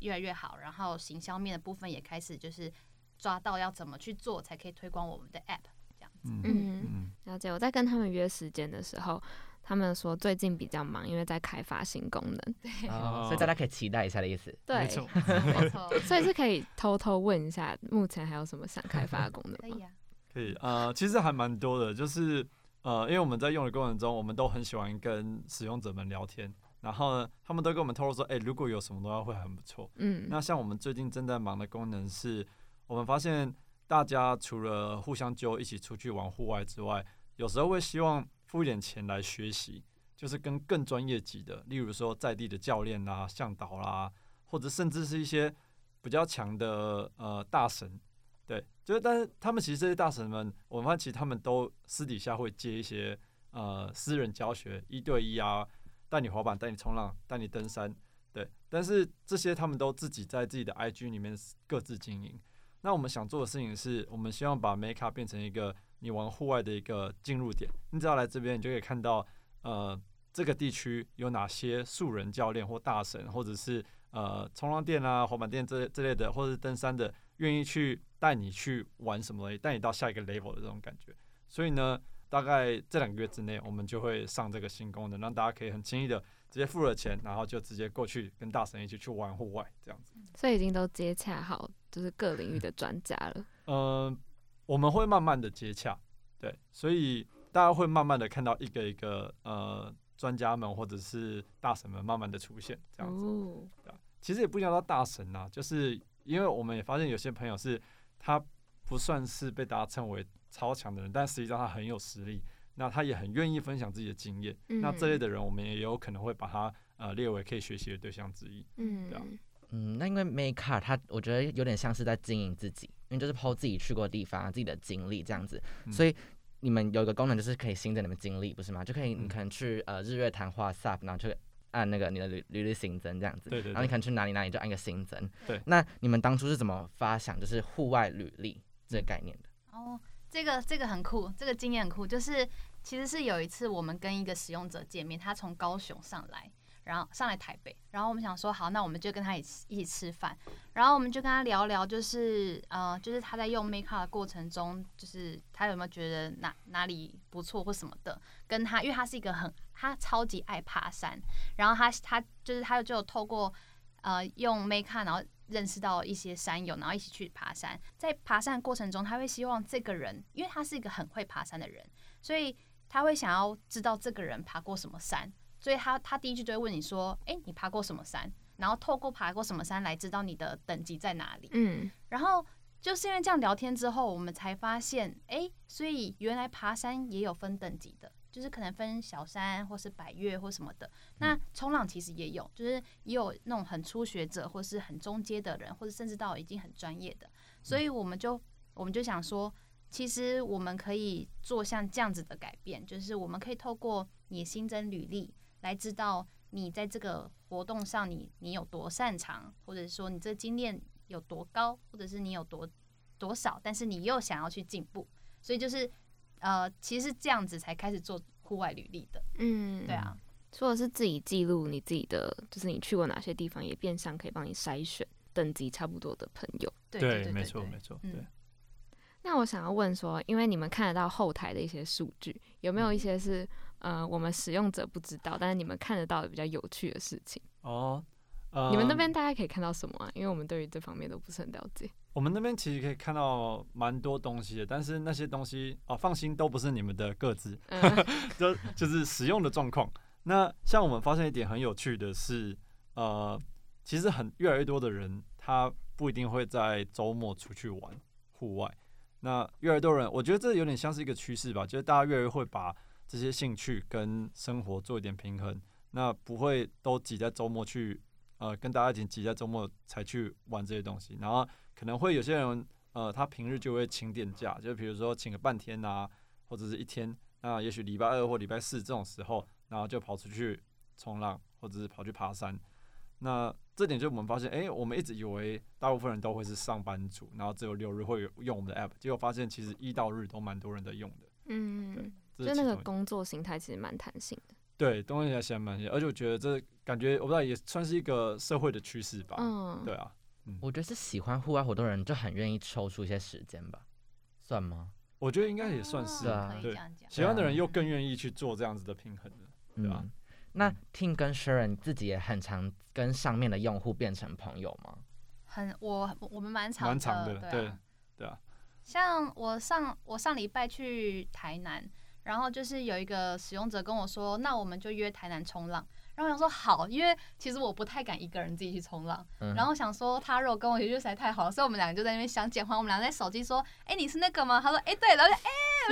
[0.02, 2.72] 越来越好，然后行销面的部分也开始就是
[3.18, 5.60] 抓到要怎么去做才可以推广我们的 app
[5.98, 6.32] 这样子。
[6.44, 7.52] 嗯了解。
[7.52, 9.22] 我在跟他们约时间的时候，
[9.62, 12.56] 他们说最近比较忙，因为在开发新功能，
[12.90, 14.58] 哦所以大家可以期待一下的意思。
[14.66, 15.08] 对没，错。
[15.16, 19.58] 没错，所以是可以偷偷问一下，目前还有什么想开发的功能吗？
[19.62, 19.92] 可以啊。
[20.34, 22.48] 可以，呃，其实还蛮多的，就是
[22.84, 29.90] 呃，因为我们在用的过程中，我们都很喜欢跟使用者们聊天，然后呢，他们都跟我们透露说，哎、如果有什么东西会很不错。
[29.96, 32.46] 嗯，那像我们最近正在忙的功能是，
[32.88, 33.54] 我们发现
[33.88, 39.84] 大家除了互相揪一起出去玩户外之外，有时候会希望付一点钱来学习，
[40.16, 44.12] 就是跟更专业级的，例如说在地的教练啦、向导啦，
[44.46, 45.54] 或者甚至是一些
[46.02, 48.00] 比较强的呃大神，
[48.46, 53.18] 对，就是但是他们其实这些大神们，我们发现其实他们都私底下会接一些
[53.52, 55.68] 呃私人教学，一对一啊，
[56.10, 57.96] 带你滑板、带你冲浪、带你登山，
[58.34, 62.38] 对，但是这些他们都自己在自己的 IG 里面各自经营。
[62.82, 67.70] 那我们想做的事情是，我们希望把 Makeup 变成一个你玩户外的一个进入点。
[67.92, 69.26] 你只要来这边，你就可以看到，
[69.64, 70.00] 呃，
[70.32, 81.14] 这个地区有哪些素人教练或大神，或者是呃冲浪店啊、滑板店这这类的，或者是登山的，愿意去带你去玩什么东西，带你到下一个 level 的这种感觉。
[81.50, 90.14] 所以呢，大概这两个月之内，我们就会上这个新功能，让大家可以很轻易的直接付了钱，然后就直接过去跟大神一起去玩户外这样子。
[90.36, 93.46] 所以已经都接洽好，就是各领域的专家了。
[93.66, 94.18] 嗯，
[94.66, 95.98] 我们会慢慢的接洽，
[96.40, 103.26] 对，所以大家会慢慢的看到一个一个呃专家们或者是大神们慢慢的出现，这样子。
[103.26, 103.68] 哦，
[104.22, 107.82] 其实也不一定要到大神呐、就是因为我们也发现有些朋友是
[108.20, 108.40] 他
[108.86, 112.42] 不算是被大家称为超强的人，但实际上他很有实力，
[112.76, 114.56] 那他也很愿意分享自己的经验。
[114.68, 118.66] 那这类的人，我们也有可能会把他呃列为可以学习的对象之一。
[118.78, 119.24] 嗯对啊
[119.72, 126.16] 嗯，那因为 Maker 他，我觉得有点像是在经营自己，因为就是 PO 自己去过的地方、自己的经历这样子，嗯所以
[126.62, 128.84] 你们有一个功能就是可以新增你们经历，不是吗？
[128.84, 131.30] 就可以嗯你可能去呃日月潭画 SUP，然后就
[131.70, 135.30] 按那个你的履履历新增这样子，对对对然后你可能去哪里哪里就按一个新增。
[135.46, 139.50] 对那你们当初是怎么发想就是户外履历这个概念的？
[139.72, 142.06] 哦，这个这个很酷，这个经验很酷。
[142.06, 142.48] 就是
[142.84, 146.50] 其实是有一次我们跟一个使用者见面，他从高雄上来，
[146.84, 150.38] 然后上来台北，然后我们想说好，那我们就跟他一起一起吃饭，
[150.74, 161.20] 然后我们就跟他聊聊，就是呃，就是他在用 Make Up 的过程中，就是他有没有觉得哪哪里不错或什么的，跟他，因为他是一个很他超级爱爬山，
[161.58, 163.54] 然后他他就是他就透过
[164.02, 167.80] 呃用 Make Up，然后认识到一些山友，然后一起去爬山。
[167.98, 171.86] 在爬山的过程中，他会希望这个人，因为他是一个很会爬山的人，
[172.22, 172.56] 所以
[172.88, 175.32] 他会想要知道这个人爬过什么山。
[175.60, 181.50] 所以他他第一句就会问你说：“诶，你爬过什么山？”然后透过爬过什么山来知道你的等级在哪里。
[181.52, 182.46] 嗯，然后
[182.80, 190.90] 就是因为这样聊天之后，我们才发现，哎、所以原来爬山也有分等级的，就是可能分小山或是百越或什么的。
[191.18, 197.30] 那冲浪其实也有，就是也有那种很初学者或是很中阶的人，或者甚至到已经很专业的。
[197.64, 198.40] 所以我们就
[198.74, 199.54] 我们就想说，
[199.90, 212.70] 其实我们可以做像这样子的改变，就是我们可以透过你新增履历来知道你在这个活动上你你有多擅长，或者说你这经验有多高，或者是你有多
[213.18, 215.08] 多少，但是你又想要去进步，
[215.42, 215.92] 所以就是
[216.40, 220.16] 呃，其实是这样子才开始做户外履历的，嗯，对啊，
[220.52, 226.74] 除了是自己记录你自己的，就是你去过哪些地方，也变相可以帮你筛选等级差不多的朋友。
[226.90, 228.26] 对对对，没错没错，嗯对。
[229.22, 233.48] 那我想要问说，因为你们看得到后台的一些数据，有没有一些是
[233.80, 237.42] 呃我们使用者不知道，但是你们看得到的比较有趣的事情？
[237.62, 238.04] 哦，
[238.52, 240.10] 呃，你们那边大概可以看到什么啊？
[240.16, 241.92] 因为我们对于这方面都不是很了解。
[242.14, 248.06] 我们那边其实可以看到蛮多东西的，但是那些东西哦，放心，都不是你们的个资，嗯
[248.38, 249.90] 就就是使用的状况。
[250.24, 252.58] 那像我们发现一点很有趣的是，
[252.96, 253.40] 呃，
[253.84, 258.00] 其实很越来越多的人，他不一定会在周末出去玩
[258.32, 258.78] 户外。
[259.22, 262.76] 那越来越多人，我觉得这有点像是一个趋势吧，就是大家越来越会把
[263.08, 268.02] 这些兴趣跟生活做一点平衡，那不会都挤在周末去，
[268.38, 271.48] 呃，跟大家一起挤在周末才去玩这些东西，然后
[271.80, 276.10] 可能会有些人，呃，他平日就会请点假，就比如说请个半天啊，
[276.50, 280.62] 或者是一天，那也许礼拜二或礼拜四这种时候，然后就跑出去
[280.98, 282.60] 冲浪，或者是跑去爬山。
[283.20, 291.28] 那这点就我们发现，哎、我们一直以为大部分人都会是上班族，然后只有六日会有用我们的 app，结果发现其实一到日都蛮多人在用的。
[291.46, 294.54] 嗯，对就那个工作形态其实蛮弹性的。
[294.76, 299.38] 对东西还显蛮像，而且我觉得这感觉我不知道也算是一个社会的趋势吧。
[299.40, 300.12] 嗯，对啊，
[300.62, 303.86] 我觉得是喜欢户外活动的人就很愿意抽出一些时间吧，
[304.42, 304.92] 算吗？
[305.20, 306.78] 我觉得应该也算是对啊对。
[307.10, 309.48] 喜欢的人又更愿意去做这样子的平衡的。
[309.76, 310.12] 对啊嗯，
[310.54, 314.98] 那 Tim 跟 Sharon 自己也很常跟上面的用户变成朋友吗？
[315.46, 317.72] 很我我们蛮长蛮长的对啊对
[318.18, 318.40] 对啊
[318.84, 321.88] 像我上我上礼拜去台南，
[322.24, 325.86] 然后就是有一个使用者跟我说，那我们就约台南冲浪。
[326.20, 329.26] 然后我想说好，因为其实我不太敢一个人自己去冲浪。
[329.40, 332.78] 嗯然后想说他如果跟我一起去实在太好了，所以我们两个就在那边相见欢。
[332.78, 334.60] 我们俩在手机说，哎、你是那个吗？
[334.62, 335.40] 他说，哎、对，然后就哎、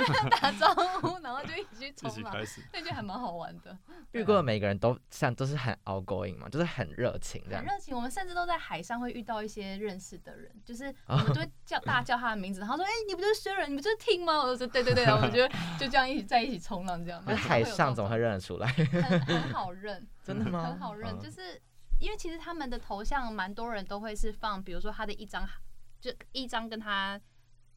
[0.40, 2.34] 打招呼，然后就一起去一冲浪。
[2.72, 3.76] 那就还蛮好玩的。
[4.12, 7.68] 遇过的每个人都像都是很 outgoing 嘛，就是很热情这样很。
[7.72, 15.46] 热情，我们甚至都在海上会遇到一些认识的人，就是我哦们都会叫大叫他的名字，然后说：“哎、你不就是薛仁，你不就是听吗？”我就说：“对对对。”然后我们就
[15.78, 17.22] 就这样一起在一起冲浪，这样。
[17.26, 18.66] 那海上怎么会认得出来？
[18.68, 20.06] 很很好认？
[20.22, 20.64] 真的吗？
[20.64, 21.60] 很好认，嗯就是
[21.98, 25.46] 因为其实他们的头像蛮多人都会是放，比如说他的一张，
[26.00, 27.20] 就一张跟他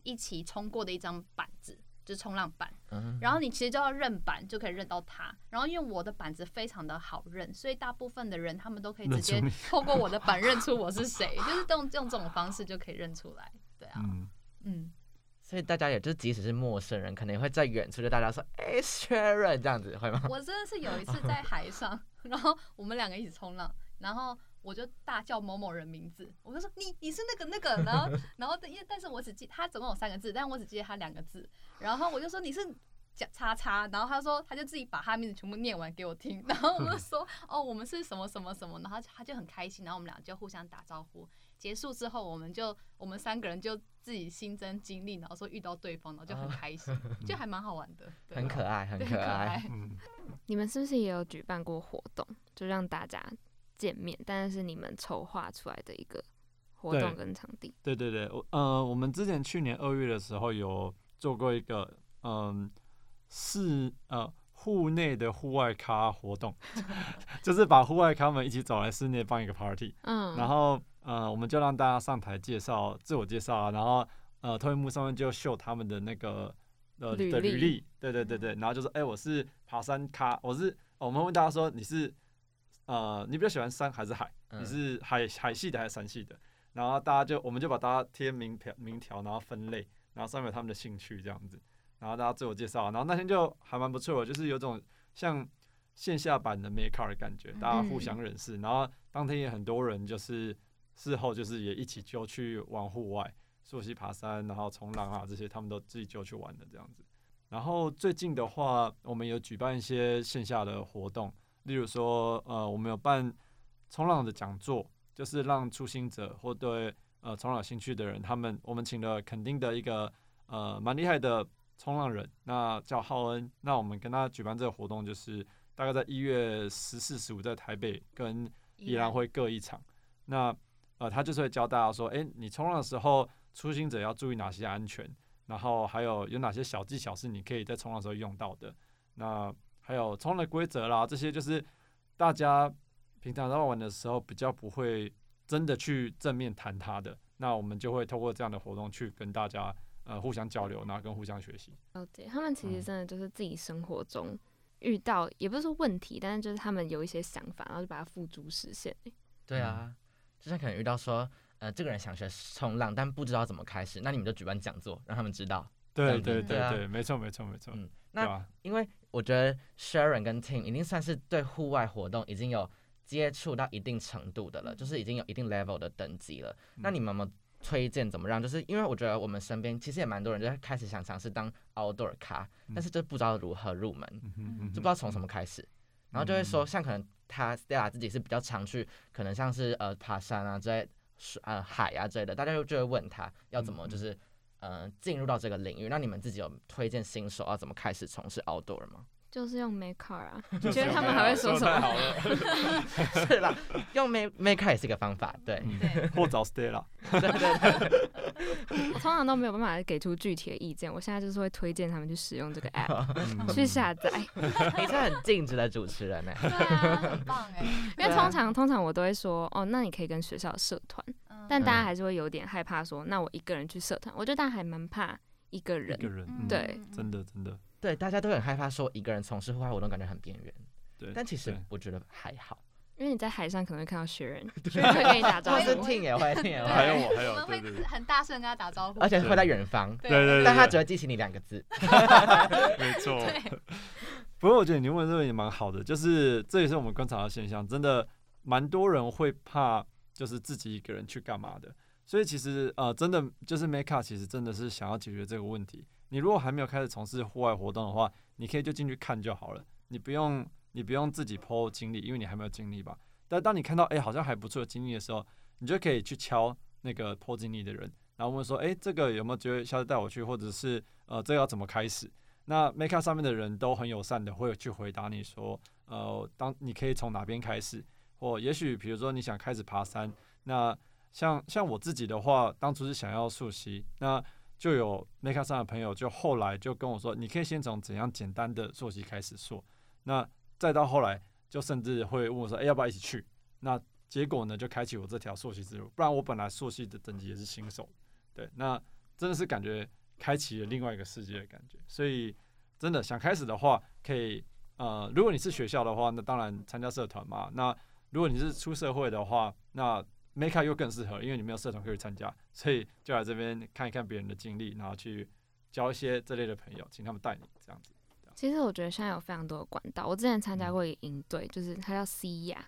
[0.03, 1.77] 一起冲过的一张板子，
[2.11, 2.69] 就是冲浪板。
[2.91, 5.33] 嗯然后你其实就要认板，就可以认到他。
[5.49, 13.49] 然后因为我的板子非常的好认，所以大部分的人他们都可以直接 透过我的板认出我是谁，就是用用这种方式就可以认出来。
[13.79, 14.29] 对啊，嗯，
[14.65, 14.91] 嗯，
[15.39, 20.21] 所以大家也就即使是陌生人，可能也会在远处就大家说，哎、o n 这样子会吗？
[20.29, 32.75] 我真的是有一次在海上， 然后我们两个一起冲浪，然后我就大叫某某人名字，我就说你你是那个那个，然后 然后因为但是我只记他总共有三个字，但我只记得他两个字，然后我就说你是。
[33.13, 41.27] 讲叉叉，然后他说他就自己把他名字全部念完给我听，然后我就说哦我们是什么什么什么，然后他就很开心，然后我们俩就互相打招呼。
[41.59, 46.97] 结束之后，我们就我们三个人就自己新增经历，然后说遇到对方，然后就很开心，
[47.27, 49.61] 就还蛮好玩的，对很可爱，很可爱。
[50.45, 53.21] 你们是不是也有举办过活动，就让大家
[53.81, 54.15] 见面？
[54.23, 56.23] 但是是你们筹划出来的一个
[56.75, 57.73] 活动跟场地。
[57.81, 62.69] 对对对，我呃，我们之前去年二月的时候有做过一个嗯
[63.27, 66.55] 室呃户内的户外咖活动，
[67.41, 74.07] 就是把户外咖们一起找来室内办一个 party，嗯，然后呃我们就让大家上台介绍自我介绍啊，然后
[74.41, 76.53] 呃投影幕上面就秀他们的那个
[76.99, 82.13] 呃履历，对对对对，然后就说哎、我是爬山咖，我是我们问大家说你是
[82.91, 84.29] 呃你比较喜欢山还是海？
[84.49, 86.37] 你嗯是海海系的还是山系的？
[86.73, 91.57] 然后大家就我们就把大家贴名条名条，然后分类，然后上面有他们的兴趣这样子，
[91.99, 94.81] 然后大家自我介绍，然后那天就还蛮不错的，就是有种
[95.13, 95.47] 像
[95.95, 100.53] 线下版的 m a k e r 的感觉，大家互相认识，然后当天也很多人就是
[100.93, 107.05] 事后就是也一起就去玩户外，溯溪爬山，然后冲浪啊这些，他们都自己就去玩的这样子。
[107.47, 113.33] 然后最近的话，我们有举办一些线下的活动，例如说，呃，我们有办
[113.89, 120.11] 冲浪的讲座，就是让初心者或对呃冲浪有兴趣的人，他们我们请了肯定的一个
[120.47, 121.45] 呃蛮厉害的
[121.77, 123.51] 冲浪人，那叫浩恩。
[123.61, 125.45] 那我们跟他举办这个活动，就是
[125.75, 129.81] 大概在一月十四、十五在台北跟宜兰会各一场。
[130.25, 130.55] 那
[130.97, 135.09] 呃，他就是会教大家说，诶，你冲浪的时候，初心者要注意哪些安全，
[135.47, 138.73] 然后还有有哪些小技巧是你可以在冲浪的时候用到的。
[139.15, 141.63] 那还有冲浪的规则啦，这些就是
[142.15, 142.71] 大家
[143.19, 145.11] 平常在玩的时候比较不会
[145.45, 147.17] 真的去正面谈它的。
[147.37, 151.73] 那我们就会透过这样的活动去跟大家呃互相交流，然后跟互相学习。
[151.93, 154.37] 了解，他们其实嗯真的就是自己生活中
[154.79, 158.95] 遇到，也不是说问题，但是就是他们有一些想法，然后就把它付诸实现。
[159.47, 159.91] 对啊，
[160.39, 165.67] 就像可能遇到说，呃，这个人想学冲浪，但不知道怎么开始，那你们就举办讲座，让他们知道。
[165.93, 168.45] 对嗯对对对啊，没错没错没错，嗯，那？
[168.61, 172.69] 因为我觉得 Sharon 跟 Tim 已经算是对户外活动已经有
[173.05, 176.55] 接触到一定程度的了，就是已经有一定 level 的等级了。
[176.77, 178.41] 那你们有没有推荐怎么让？
[178.41, 184.07] 就是因为我觉得我们身边其实也蛮多人就是开始想尝试当 outdoor 咖，但是就不知道如何入门，
[184.73, 185.67] 就不知道从什么开始。
[186.11, 194.17] 然后就会说，像可能他 Stella 自己是比较常去，可能像是呃爬山啊之类，水呃海啊之类的，大家就就会问他要怎么就是
[194.61, 195.89] 呃进入到这个领域。
[195.89, 199.05] 那你们自己有推荐新手要怎么开始从事 outdoor 吗？
[199.31, 201.71] 就是用 make car 啊，你 觉得他们还会说什么？
[201.71, 203.55] 太好了， 是啦，
[203.93, 206.83] 用 make make 也是一个方法，对对， 或找 Stella。
[207.09, 207.29] 对对
[207.89, 208.09] 对。
[208.93, 214.11] 我通常都没有办法给出具体的意见，我现在就是会推荐他们去使用这个 app，嗯去下载。
[214.35, 216.33] 你是很尽职的主持人呢。
[216.41, 217.63] 对啊，很棒哎。
[217.97, 225.17] 因为通常通常我都会说，哦，那你可以跟学校社团，嗯但大家还是会有点害怕说，那我一个人去社团，我觉得大家还蛮怕
[225.51, 226.03] 一个人一。
[226.03, 230.53] 个人，对真的真的，对，大家都很害怕说一个人从事户外活动，感觉很边缘。
[230.97, 231.11] 对。
[231.13, 232.63] 但其实我觉得还好，
[232.95, 235.75] 因为你在海上可能会看到雪人，雪人会跟你打招呼或是。
[235.77, 241.65] 听也会，听也还有会，我，还有我们对对对会很大声跟他打招呼，而且会在远方，对对对，但他只会记起你两个字。
[242.77, 243.19] 没错。
[243.19, 243.59] 对
[244.37, 248.07] 不过我觉得你问这个也蛮好的，就是这也是我们观察到的现象，真的
[248.43, 251.73] 蛮多人会怕，就是自己一个人去干嘛的。
[252.05, 255.85] 所以其实呃，真的就是 Make Up 其实真的是想要解决这个问题。
[256.11, 262.97] 你如果还没有开始从事户外活动的话，你可以就进去看就好了，你不用你不用自己剖经历，因为你还没有经历吧。
[263.29, 265.25] 但当你看到哎、好像还不错的经历的时候，
[265.59, 272.11] 你就可以去敲那个剖经历的人，然后问说哎、这个有没有觉得下次带我去，或者是呃这个要怎么开始？
[272.43, 277.81] 那 Make Up 上面的人都很友善的，会去回答你说，呃，当你可以从哪边开始，
[278.19, 280.11] 或也许比如说你想开始爬山，
[280.43, 280.77] 那
[281.13, 284.21] 像像我自己的话，当初是想要溯溪，那
[284.61, 289.63] 就有 Make Up 上的朋友就后来就跟我说，你可以先从怎样简单的溯溪开始溯，
[290.03, 290.23] 那
[290.59, 291.19] 再到后来
[291.49, 293.25] 就甚至会问我说，哎、要不要一起去？
[293.61, 297.89] 那结果呢，就开启我这条溯溪之路，不然我本来溯溪的等级也是新手，
[298.35, 298.79] 对，那
[299.17, 301.79] 真的是感觉开启了另外一个世界的感觉。
[301.87, 302.35] 所以
[302.77, 304.45] 真的想开始的话，可以
[304.77, 307.49] 呃，如果你是学校的话，那当然参加社团嘛。
[307.55, 307.75] 那
[308.11, 315.27] 如果你是出社会的话，那 Make Up 又更适合，因为你没有社团可以参加，所以就来这边看一看别人的经历，然后去
[315.71, 317.89] 交一些这类的朋友，请他们带你这样子。
[318.35, 322.65] 其实我觉得现在有非常多的管道，我之前参加过一个营队，就是它叫 C 亚，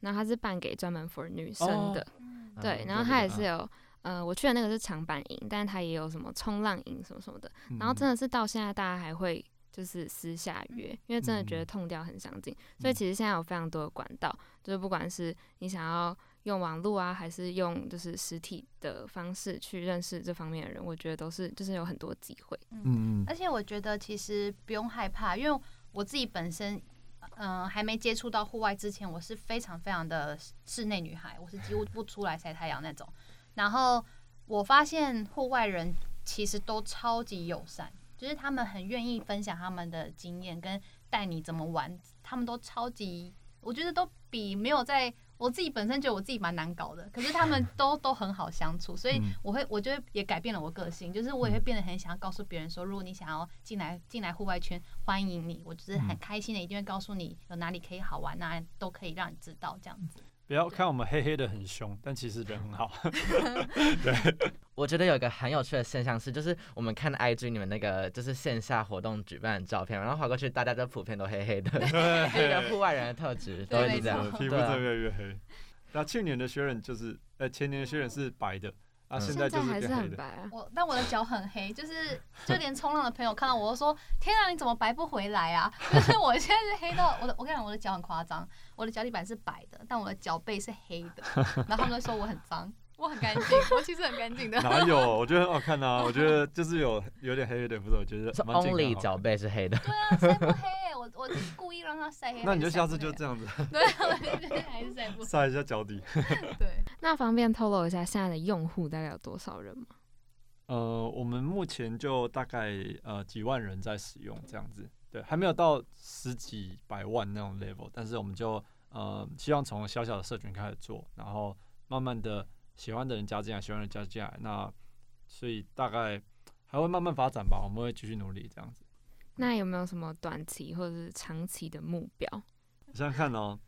[0.00, 3.68] 然后它是办给专门 for 女生的，嗯对，嗯然后它也是有。
[4.02, 7.50] 呃，我去的那个是长板营，但是它也有什么冲浪营什么什么的，
[7.80, 14.30] 然后真的是到现在大家还会就是私下约，因为真的觉得痛调很相近，所以其实现在有非常多的管道，
[14.62, 22.58] 就是不管是你想要用网络啊，还是用就是实体的方式去认识这方面的人，我觉得都是就是有很多机会。
[22.70, 25.60] 嗯嗯而且我觉得其实不用害怕，因为
[25.92, 26.80] 我自己本身，
[27.36, 33.08] 嗯、还没接触到户外之前，我是非常非常的室内女孩，我是几乎不出来晒太阳那种。
[33.54, 34.04] 然后
[34.46, 35.94] 我发现户外人
[36.26, 40.78] 其实都超级友善，就是他们很愿意分享他们的经验，跟
[41.08, 45.14] 带你怎么玩，他们都超级，我觉得都比没有在。
[45.44, 49.34] 我自己本身觉得我自己蛮难搞的，可是他们都都很好相处，所以嗯。
[49.42, 56.18] 我会我觉得也改变了我个性，就是我也会变得很想要告诉别人说，如果你想要进来进来户外圈，欢迎你，我就是很嗯。
[56.18, 60.20] 开心的，一定会告诉你有哪里可以好玩啊，都可以让你知道这样子。
[60.46, 62.92] 不要看我们黑黑的很凶，但其实人很好。
[64.04, 64.14] 对
[64.74, 75.38] 我觉得有一个很有趣的现象是，就是我们看 IG 你们那个就是线下活动举办的照片，然后划过去，大家都普遍都黑黑的，对一个户外人的特质，都是这样皮肤越来越黑。
[75.92, 78.72] 那去年的学人就是，呃，前年的学人是白的，
[79.18, 79.88] 现在就是还是。
[79.94, 91.22] 很白啊，我但我的脚很黑，就是就连冲浪的朋友看到我都说：“天啊，你怎么白不回来啊？” 就是我现在是黑到我的，我跟你讲，我的脚很夸张，我的脚底板是白的，但我的脚背是黑的，
[91.68, 92.72] 然后他们都说我很脏。
[92.96, 94.60] 我很干净，我其实很干净的。
[94.62, 94.96] 哪有？
[95.18, 96.00] 我觉得很好看啊！
[96.04, 99.76] 我觉得就是有有点黑，有点不是，我觉得是蛮健康 only 脚背是黑的。
[99.78, 100.60] 对啊，晒不黑，
[100.96, 102.42] 我我故意让它晒黑。
[102.44, 103.64] 那你就下次就这样子黑。
[103.64, 105.26] 对，我觉得还是晒不黑。
[105.26, 106.00] 晒一下脚底。
[106.56, 106.73] 对，
[107.04, 109.88] 那方便透露一下现在的用户大概有多少人吗？
[110.68, 118.52] 呃，我们目前就大概呃几万人在使用这样子，对，还没有到十几百万那种 level，但是我们就
[118.88, 121.54] 呃希望从小小的社群开始做，然后
[121.88, 124.72] 慢慢的喜欢的人加进来，喜欢的人加进来，那
[125.26, 126.18] 所以大概
[126.64, 128.82] 还会慢慢发展吧，我们会继续努力这样子。
[129.36, 132.26] 那有没有什么短期或者是长期的目标？
[132.94, 133.60] 想想看哦，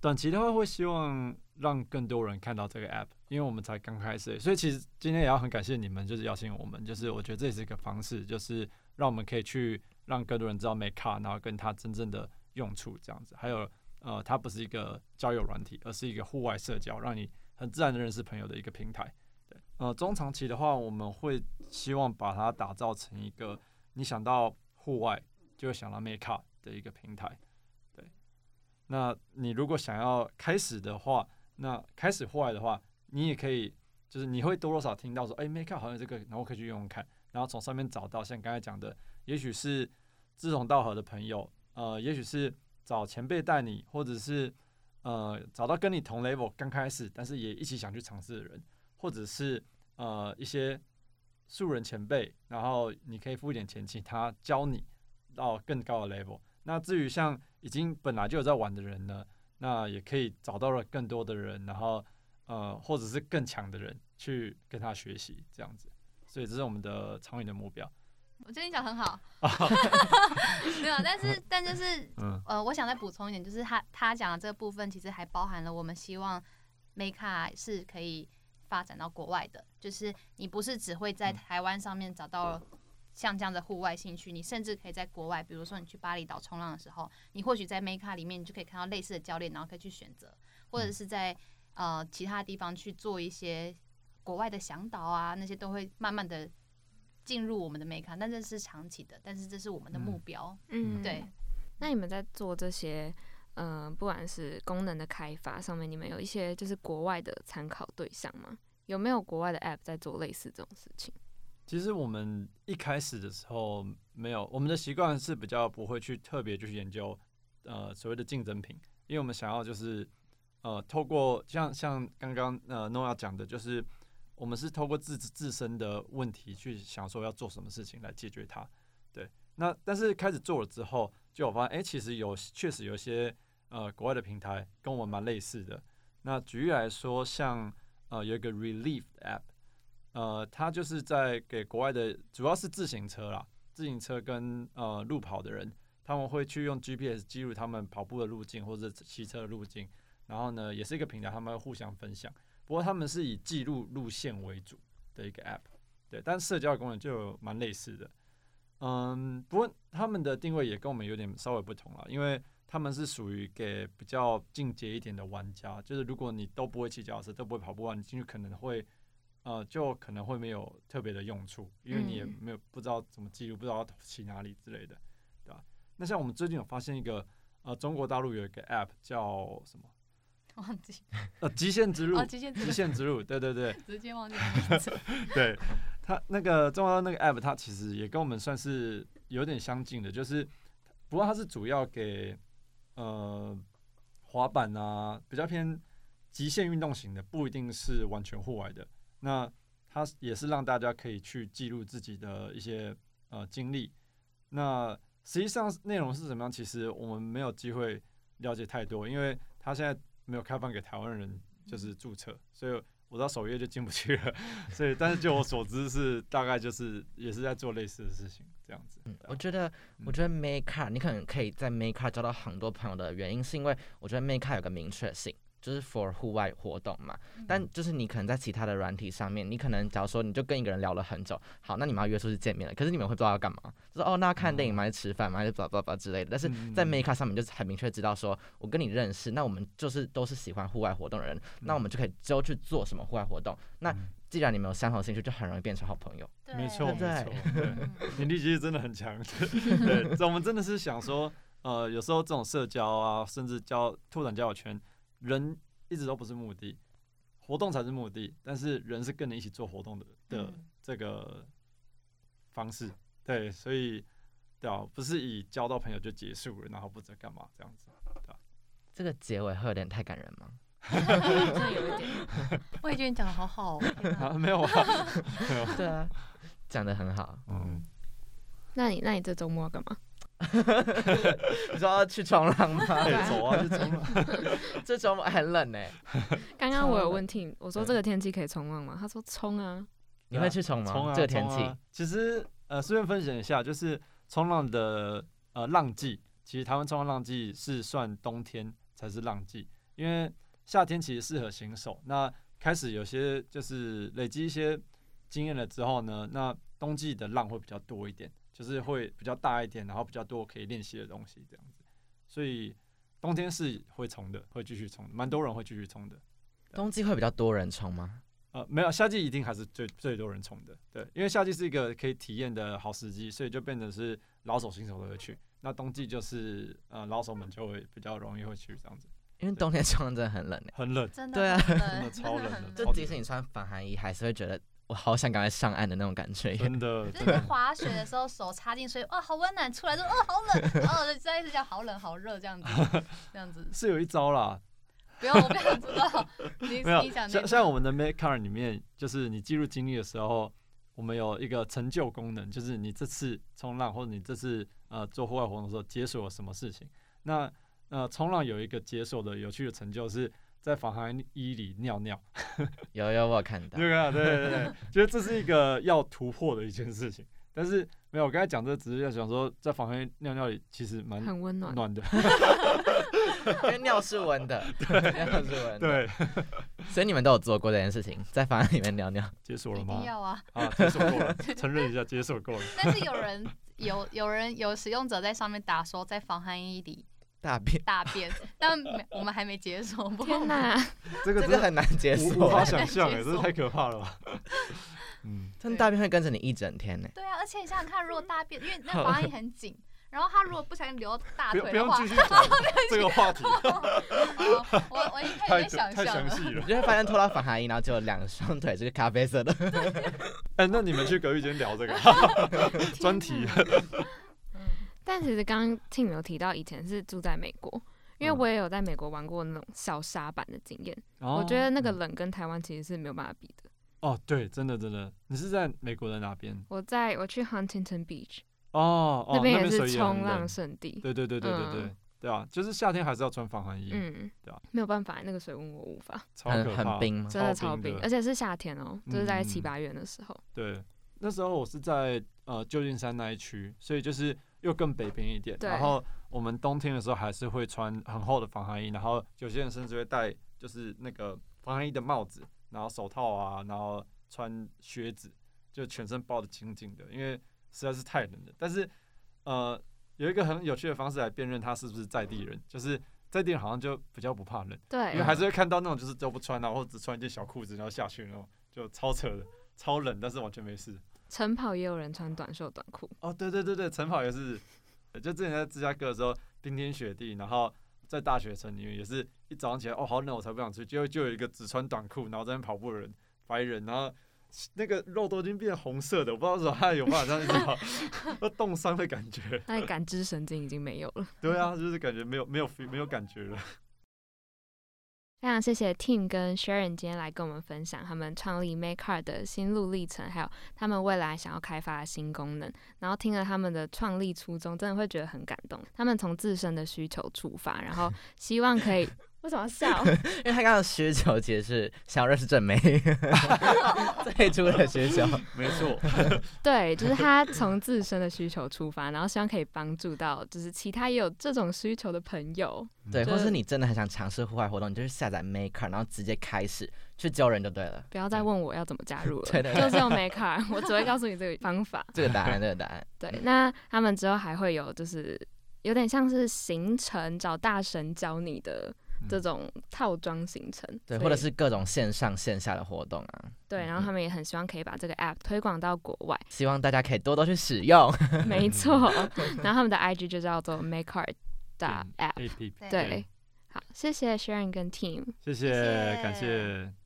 [0.00, 13.34] 短期的话会希望让更多人看到这个 app，因为我们才刚开始，所以其实今天也要很感谢你们，就是邀请我们，就是我觉得这也是一个方式，就是让我们可以去让更多人知道 Make Car，然后跟它真正的用处这样子。
[13.38, 19.14] 还有呃，它不是一个交友软体，而是一个户外社交，让你很自然的认识朋友的一个平台。
[19.48, 23.58] 对，呃，中长期的话，我们会希望把它打造成一个
[23.94, 25.22] 你想到户外
[25.56, 27.38] 就会想到 Make Car 的一个平台。
[27.94, 28.04] 对，
[28.88, 31.26] 那你如果想要开始的话，
[31.56, 33.72] 那开始户外的话，你也可以，
[34.08, 39.88] 就是你会多多少听到说，哎、m a k e up 好像这个，然后可以去用用看，然后从上面找到像刚才讲的，也许是
[40.36, 42.52] 志同道合的朋友，呃，也许是
[42.84, 44.52] 找前辈带你，或者是
[45.02, 48.62] 呃找到跟你同 level 刚开始，但是也一起想去尝试的人，
[48.96, 49.62] 或者是
[49.96, 50.80] 呃一些
[51.46, 54.84] 素人前辈，然后你可以付一点钱请他教你
[55.34, 56.40] 到更高的 level。
[56.64, 59.24] 那至于像已经本来就有在玩的人呢，
[59.64, 62.04] 那也可以找到了更多的人，然后
[62.44, 65.90] 呃，或者是更强的人去跟他学习，这样子。
[66.26, 67.90] 所以这是我们的长远的目标。
[68.44, 69.18] 我觉得你讲很好。
[70.82, 76.42] 没有，但是 但就是嗯呃，我想再补充一点，就是他他讲的这个部分，其实还包含了我们希望
[76.92, 78.28] Make 是可以
[78.68, 82.60] 发展到国外的，就是你不是只会在嗯台湾上面找到
[83.14, 90.36] 像这样的户外兴趣，你甚至可以在国外，比如说你去巴厘岛冲浪的时候，你或许在 Make 里面你就可以看到类似的教练，然后可以去选择，
[90.70, 91.34] 或者是在
[91.74, 93.74] 呃其他地方去做一些
[94.22, 96.50] 国外的向导啊，那些都会慢慢的。
[97.24, 100.54] 进入我们的 Make，但这是长期的，但是这是我们的目标。
[100.68, 101.24] 嗯，对。
[101.78, 103.14] 那你们在做这些，
[103.54, 108.58] 嗯、不管是功能的开发上面，你们有一些就是国外的参考对象吗？
[108.84, 111.14] 有没有国外的 App 在做类似这种事情？
[111.66, 117.18] 其实我们一开始的时候没有，我们的习惯是比较不会去特别去研究
[117.64, 120.06] 呃所谓的竞争品，因为我们想要就是
[120.60, 123.82] 呃透过像像刚刚呃诺亚讲的，就是
[124.34, 128.68] 我们是透过自自身的问题去想说要做什么事情来解决它。
[129.10, 133.34] 对，那但是开始做了之后，就我发现，哎、其实有确实有一些
[133.70, 135.82] 呃国外的平台跟我们蛮类似的。
[136.22, 137.72] 那举例来说，像
[138.10, 139.53] 呃有一个 Relief 的 App。
[140.14, 145.72] 呃，它就是在给国外的，主要是自行车啦，自行车跟呃路跑的人，
[146.04, 149.88] 他们会去用 GPS 记录他们跑步的路径或者骑车的路径，
[150.26, 152.32] 然后呢，也是一个平台，他们会互相分享。
[152.64, 154.78] 不过他们是以记录路线为主
[155.16, 155.62] 的一个 App，
[156.08, 158.08] 对，但社交的功能就蛮类似的。
[158.78, 168.86] 嗯，不过他们的定位也跟我们有点稍微不同了，因为他们是属于给比较进阶一点的玩家，就是如果你都不会骑脚踏车，都不会跑步啊，你进去可能会。
[169.44, 174.96] 呃，就可能会没有特别的用处，因为你也嗯没有不知道怎么记录，不知道要骑哪里之类的，
[175.44, 175.62] 对吧？
[175.96, 177.24] 那像我们最近有发现一个，
[177.62, 179.84] 呃，中国大陆有一个 App 叫什么？
[180.56, 181.02] 忘记
[181.40, 184.92] 呃，极限之路哦，，极限极限之路，对对对 直接忘记名字。
[185.34, 185.58] 对，
[186.00, 190.48] 它那个中国大陆那个 App，它其实也跟我们算是有点相近的，就是
[191.08, 192.38] 不过它是主要给
[192.94, 193.58] 呃
[194.22, 195.78] 滑板啊，比较偏
[196.30, 198.86] 极限运动型的，不一定是完全户外的。
[199.24, 199.50] 那
[199.88, 202.94] 它也是让大家可以去记录自己的一些
[203.30, 203.90] 呃经历。
[204.50, 206.52] 那实际上内容是怎么样？
[206.52, 208.00] 其实我们没有机会
[208.38, 214.34] 了解太多，因为它现在没有开放给台湾人就是注册，所以我到首页就进不去了。
[214.70, 219.00] 所以，但是就我所知是大概就是也是在做类似的事情这样子。
[219.06, 219.72] 嗯我觉得，
[220.04, 225.34] 我觉得 Make Car 你可能可以在 Make Car 交到很多朋友的原因，是因为我觉得 Make Car 有个明确性，
[225.64, 227.18] 就是 for 户外活动嘛。
[227.48, 234.82] 但就是你可能在其他的软体上面，你可能假如说你就跟一个人聊了很久，好，那你们要约出去见面了，可是你们会不知道要干嘛，就是哦，那要看电影吗？
[234.82, 235.38] 还是吃饭吗？
[235.38, 236.30] 还是叭叭叭之类的。
[236.32, 243.56] 但是在嗯 Make Car 上面就是很明确知道说，我跟你认识，那我们就是都是喜欢户外活动的人，那我们就可以之后去做什么户外活动。
[243.78, 246.28] 那嗯既然你们有相同的兴趣，就很容易变成好朋友。
[246.56, 249.16] 没错，没对错，对，你力其实真的很强。
[249.22, 254.80] 对， 我们真的是想说，呃，有时候这种社交啊，甚至交拓展交友圈，
[255.24, 255.56] 人
[255.88, 256.78] 一直都不是目的，
[257.40, 261.46] 活动才是目的，但是人是跟你一起做活动的的嗯这个
[262.52, 262.90] 方式，
[263.24, 264.04] 对，所以
[264.60, 268.34] 对啊，不是以交到朋友就结束了，然后不知道干嘛这样子对。
[268.94, 270.52] 这个结尾会有点太感人吗？
[270.80, 272.08] 好像有一点。
[272.82, 273.80] 我也觉得你讲的好好、哦，
[274.20, 274.70] 啊，没有啊，
[275.76, 276.06] 对啊，
[276.68, 277.38] 讲的很好。
[277.48, 277.82] 嗯，
[278.74, 279.96] 那你那你这周末要干嘛？
[281.72, 282.84] 你说要去冲浪吗？
[282.88, 284.02] 哎，走啊，去冲浪。
[284.84, 285.78] 这周末很冷呢，
[286.58, 288.96] 刚刚我有问 Tim，我说这个天气可以冲浪吗？
[288.98, 289.86] 他说冲啊。
[290.28, 290.92] 你会去冲吗？
[290.92, 300.32] 冲啊，这个天气其实呃，顺便分享一下，就是冲浪的呃浪季，其实台湾冲浪浪季是算冬天才是浪季，因为
[300.64, 302.00] 夏天其实适合新手。
[302.06, 304.78] 那开始有些就是累积一些
[305.28, 311.84] 经验了之后呢，那冬季的浪会比较多一点，就是会比较大一点，然后比较多可以练习的东西这样子。
[312.26, 312.74] 所以
[313.20, 316.16] 冬天是会冲的，会继续冲，蛮多人会继续冲的。
[316.72, 318.22] 冬季会比较多人冲吗？
[318.52, 325.36] 呃，没有，夏季一定还是最最多人冲的，对，因为夏季是一个可以体验的好时机，所以就变成是老手新手都会去。
[325.60, 329.08] 那冬季就是呃老手们就会比较容易会去这样子，
[329.40, 330.64] 因为冬天冲浪真的很冷。
[330.72, 336.56] 很冷，真的对啊真的超冷的很就即使你穿防寒衣，还是会觉得我好想赶快上岸的那种感觉。
[336.56, 342.66] 真的就是滑雪的时候，手插进水，哇，好温暖，出来就，哦，好冷，然 后就再一直讲好冷好热这样子，
[343.32, 344.60] 这样子，是有一招啦，
[345.20, 346.28] 不用，我不想知道，
[346.60, 350.52] 你 没有你讲像像我们的 Make Car 里面，就是你记录经历的时候，
[350.94, 356.88] 我们有一个成就功能，就是你这次冲浪或者你这次呃做户外活动的时候解锁了什么事情。
[357.22, 357.50] 那
[357.88, 360.30] 呃冲浪有一个解锁的有趣的成就是
[360.64, 362.18] 在防寒衣里尿尿。
[362.92, 363.76] 有有，我有看到。
[363.76, 367.22] 对啊，对对对，觉得这是一个要突破的一件事情。
[367.52, 371.74] 但是没有，我刚才讲这只是要想说，在房间尿尿里其实蛮很温暖。
[371.74, 372.02] 暖的。
[373.64, 375.80] 因为尿是温的，尿是温的。
[375.80, 376.08] 对，
[376.88, 379.22] 所以你们都有做过这件事情，在房间里面尿尿。
[379.22, 380.02] 一解锁了吗？
[380.02, 380.42] 要啊！
[380.54, 382.62] 啊，解锁过了，承认一下，接受过了。
[382.82, 383.46] 但是有人
[383.76, 387.04] 有有人有使用者在上面打说在防寒衣里
[387.44, 390.08] 大便，大便，但没我们还没解锁。
[390.08, 390.74] 不过天哪！
[391.22, 394.18] 这个真的这个很难解无无锁法欸，想象哎， 这太可怕了吧？
[395.24, 397.06] 嗯，但大便会跟着你一整天呢。
[397.14, 399.76] 对啊，而且你想想看，如果大便，因为那个防寒衣很紧，
[400.08, 402.28] 然后他如果不小心流到大腿的话，不用继续讲
[402.88, 406.30] 这个话题，哦我我太始想太象了。
[406.30, 406.62] 详细了。
[406.62, 409.54] 你就会发现脱到防寒衣，然后就有两双腿是咖啡色的。
[410.56, 411.94] 哎，那你们去隔壁间聊这个
[413.00, 413.46] 专题，
[415.04, 417.70] 但其实刚刚 Tim 有提到以前是住在美国，
[418.18, 420.96] 因为嗯我也有在美国玩过那种小沙板的经验。
[421.20, 423.70] 哦我觉得那个冷跟台湾其实是没有办法比的。
[424.00, 426.62] 哦，对，真的真的，你是在美国的哪边？
[426.68, 428.40] 我在我去 Huntington Beach
[428.72, 430.98] 哦哦，那边也是冲浪冷圣地。
[431.00, 437.00] 对对对对对对嗯对啊，就是夏天还是要穿防寒衣，嗯，对啊，没有办法，那个水温我无法，超可怕很。
[437.00, 437.28] 冰吗？
[437.30, 440.34] 真的超冰，而且是夏天哦，就是在七嗯八月的时候。
[440.54, 440.82] 对，
[441.18, 444.34] 那时候我是在呃旧金山那一区，所以就是
[444.64, 445.56] 又更北边一点。
[445.60, 455.32] 然后我们冬天的时候还是会穿很厚的防寒衣，然后有些人甚至会戴就是那个防寒衣的帽子，然后手套啊，然后穿靴子，
[455.72, 457.36] 就全身包的紧紧的，因为
[457.70, 458.52] 实在是太冷了。
[458.58, 458.88] 但是
[459.44, 459.80] 呃，
[460.16, 463.00] 有一个很有趣的方式来辨认他是不是在地人，就是
[463.30, 464.78] 在地人好像就比较不怕冷。
[464.88, 469.44] 对因为，还是会看到那种就是都不穿啊，或者只穿一件小裤子然后下去那种，就超扯的，
[469.76, 470.98] 超冷，但是完全没事。
[471.28, 473.10] 晨跑也有人穿短袖短裤。
[473.20, 474.58] 哦，对对对对，晨跑也是，
[475.14, 477.72] 就之前在芝加哥的时候，冰天雪地，然后
[478.06, 483.12] 在大学城里面也是一早上起来，哦，好冷，我才不想去，结果就有一个只穿短裤然后在那边跑步的人，
[483.46, 484.14] 白人，然后。
[484.74, 487.76] 那个肉都已经变红色的，我不知道为什么他有办法这样子跑，
[488.40, 489.42] 那冻伤的感觉。
[489.66, 491.26] 那你感知神经已经没有了。
[491.42, 493.58] 对啊，就是感觉没有没有没有感觉了。
[495.44, 502.72] 非常谢谢 Tim 跟 Sharon 今天来跟我们分享他们创立 Makecart 的心路历程，还有他们未来想要开发的新功能。
[503.00, 505.78] 然后听了他们的创立初衷，真的会觉得很感动。
[505.94, 509.06] 他们从自身的需求出发，然后希望可以
[509.44, 510.02] 为什么要笑？
[510.42, 512.80] 因为他刚刚的需求其实是想要认识正妹，
[514.36, 515.26] 最初的需求。
[515.54, 516.00] 没错，
[516.64, 522.86] 对，就是他从自身的需求出发，然后希望可以帮助到就是其他也有这种需求的朋友。
[523.12, 528.02] 对，就或是你真的很想尝试户外活动，你就去下载 Maker，然后直接开始去教人就对了。
[528.08, 532.02] 不要再问我要怎么加入了，对对对就是用 Makecart，我只会告诉你这个方法。
[532.14, 533.06] 这个答案，这个答案。
[533.18, 535.38] 对，那他们之后还会有就是
[535.82, 538.90] 有点像是行程找大神教你的
[539.28, 548.12] 这种套装行程，对，或者是各种线上线下的活动啊，对，然后他们也很希望可以把这个 app 推广到国外，希望大家可以多多去使用。
[548.46, 549.10] 没错。
[549.62, 551.34] 然后他们的 IG 就叫做 Makecart
[551.78, 553.24] 的嗯 app，A P P，对。
[553.72, 555.24] 好，谢谢 Sharon 跟 Team。
[555.44, 557.03] 谢谢谢，谢感谢。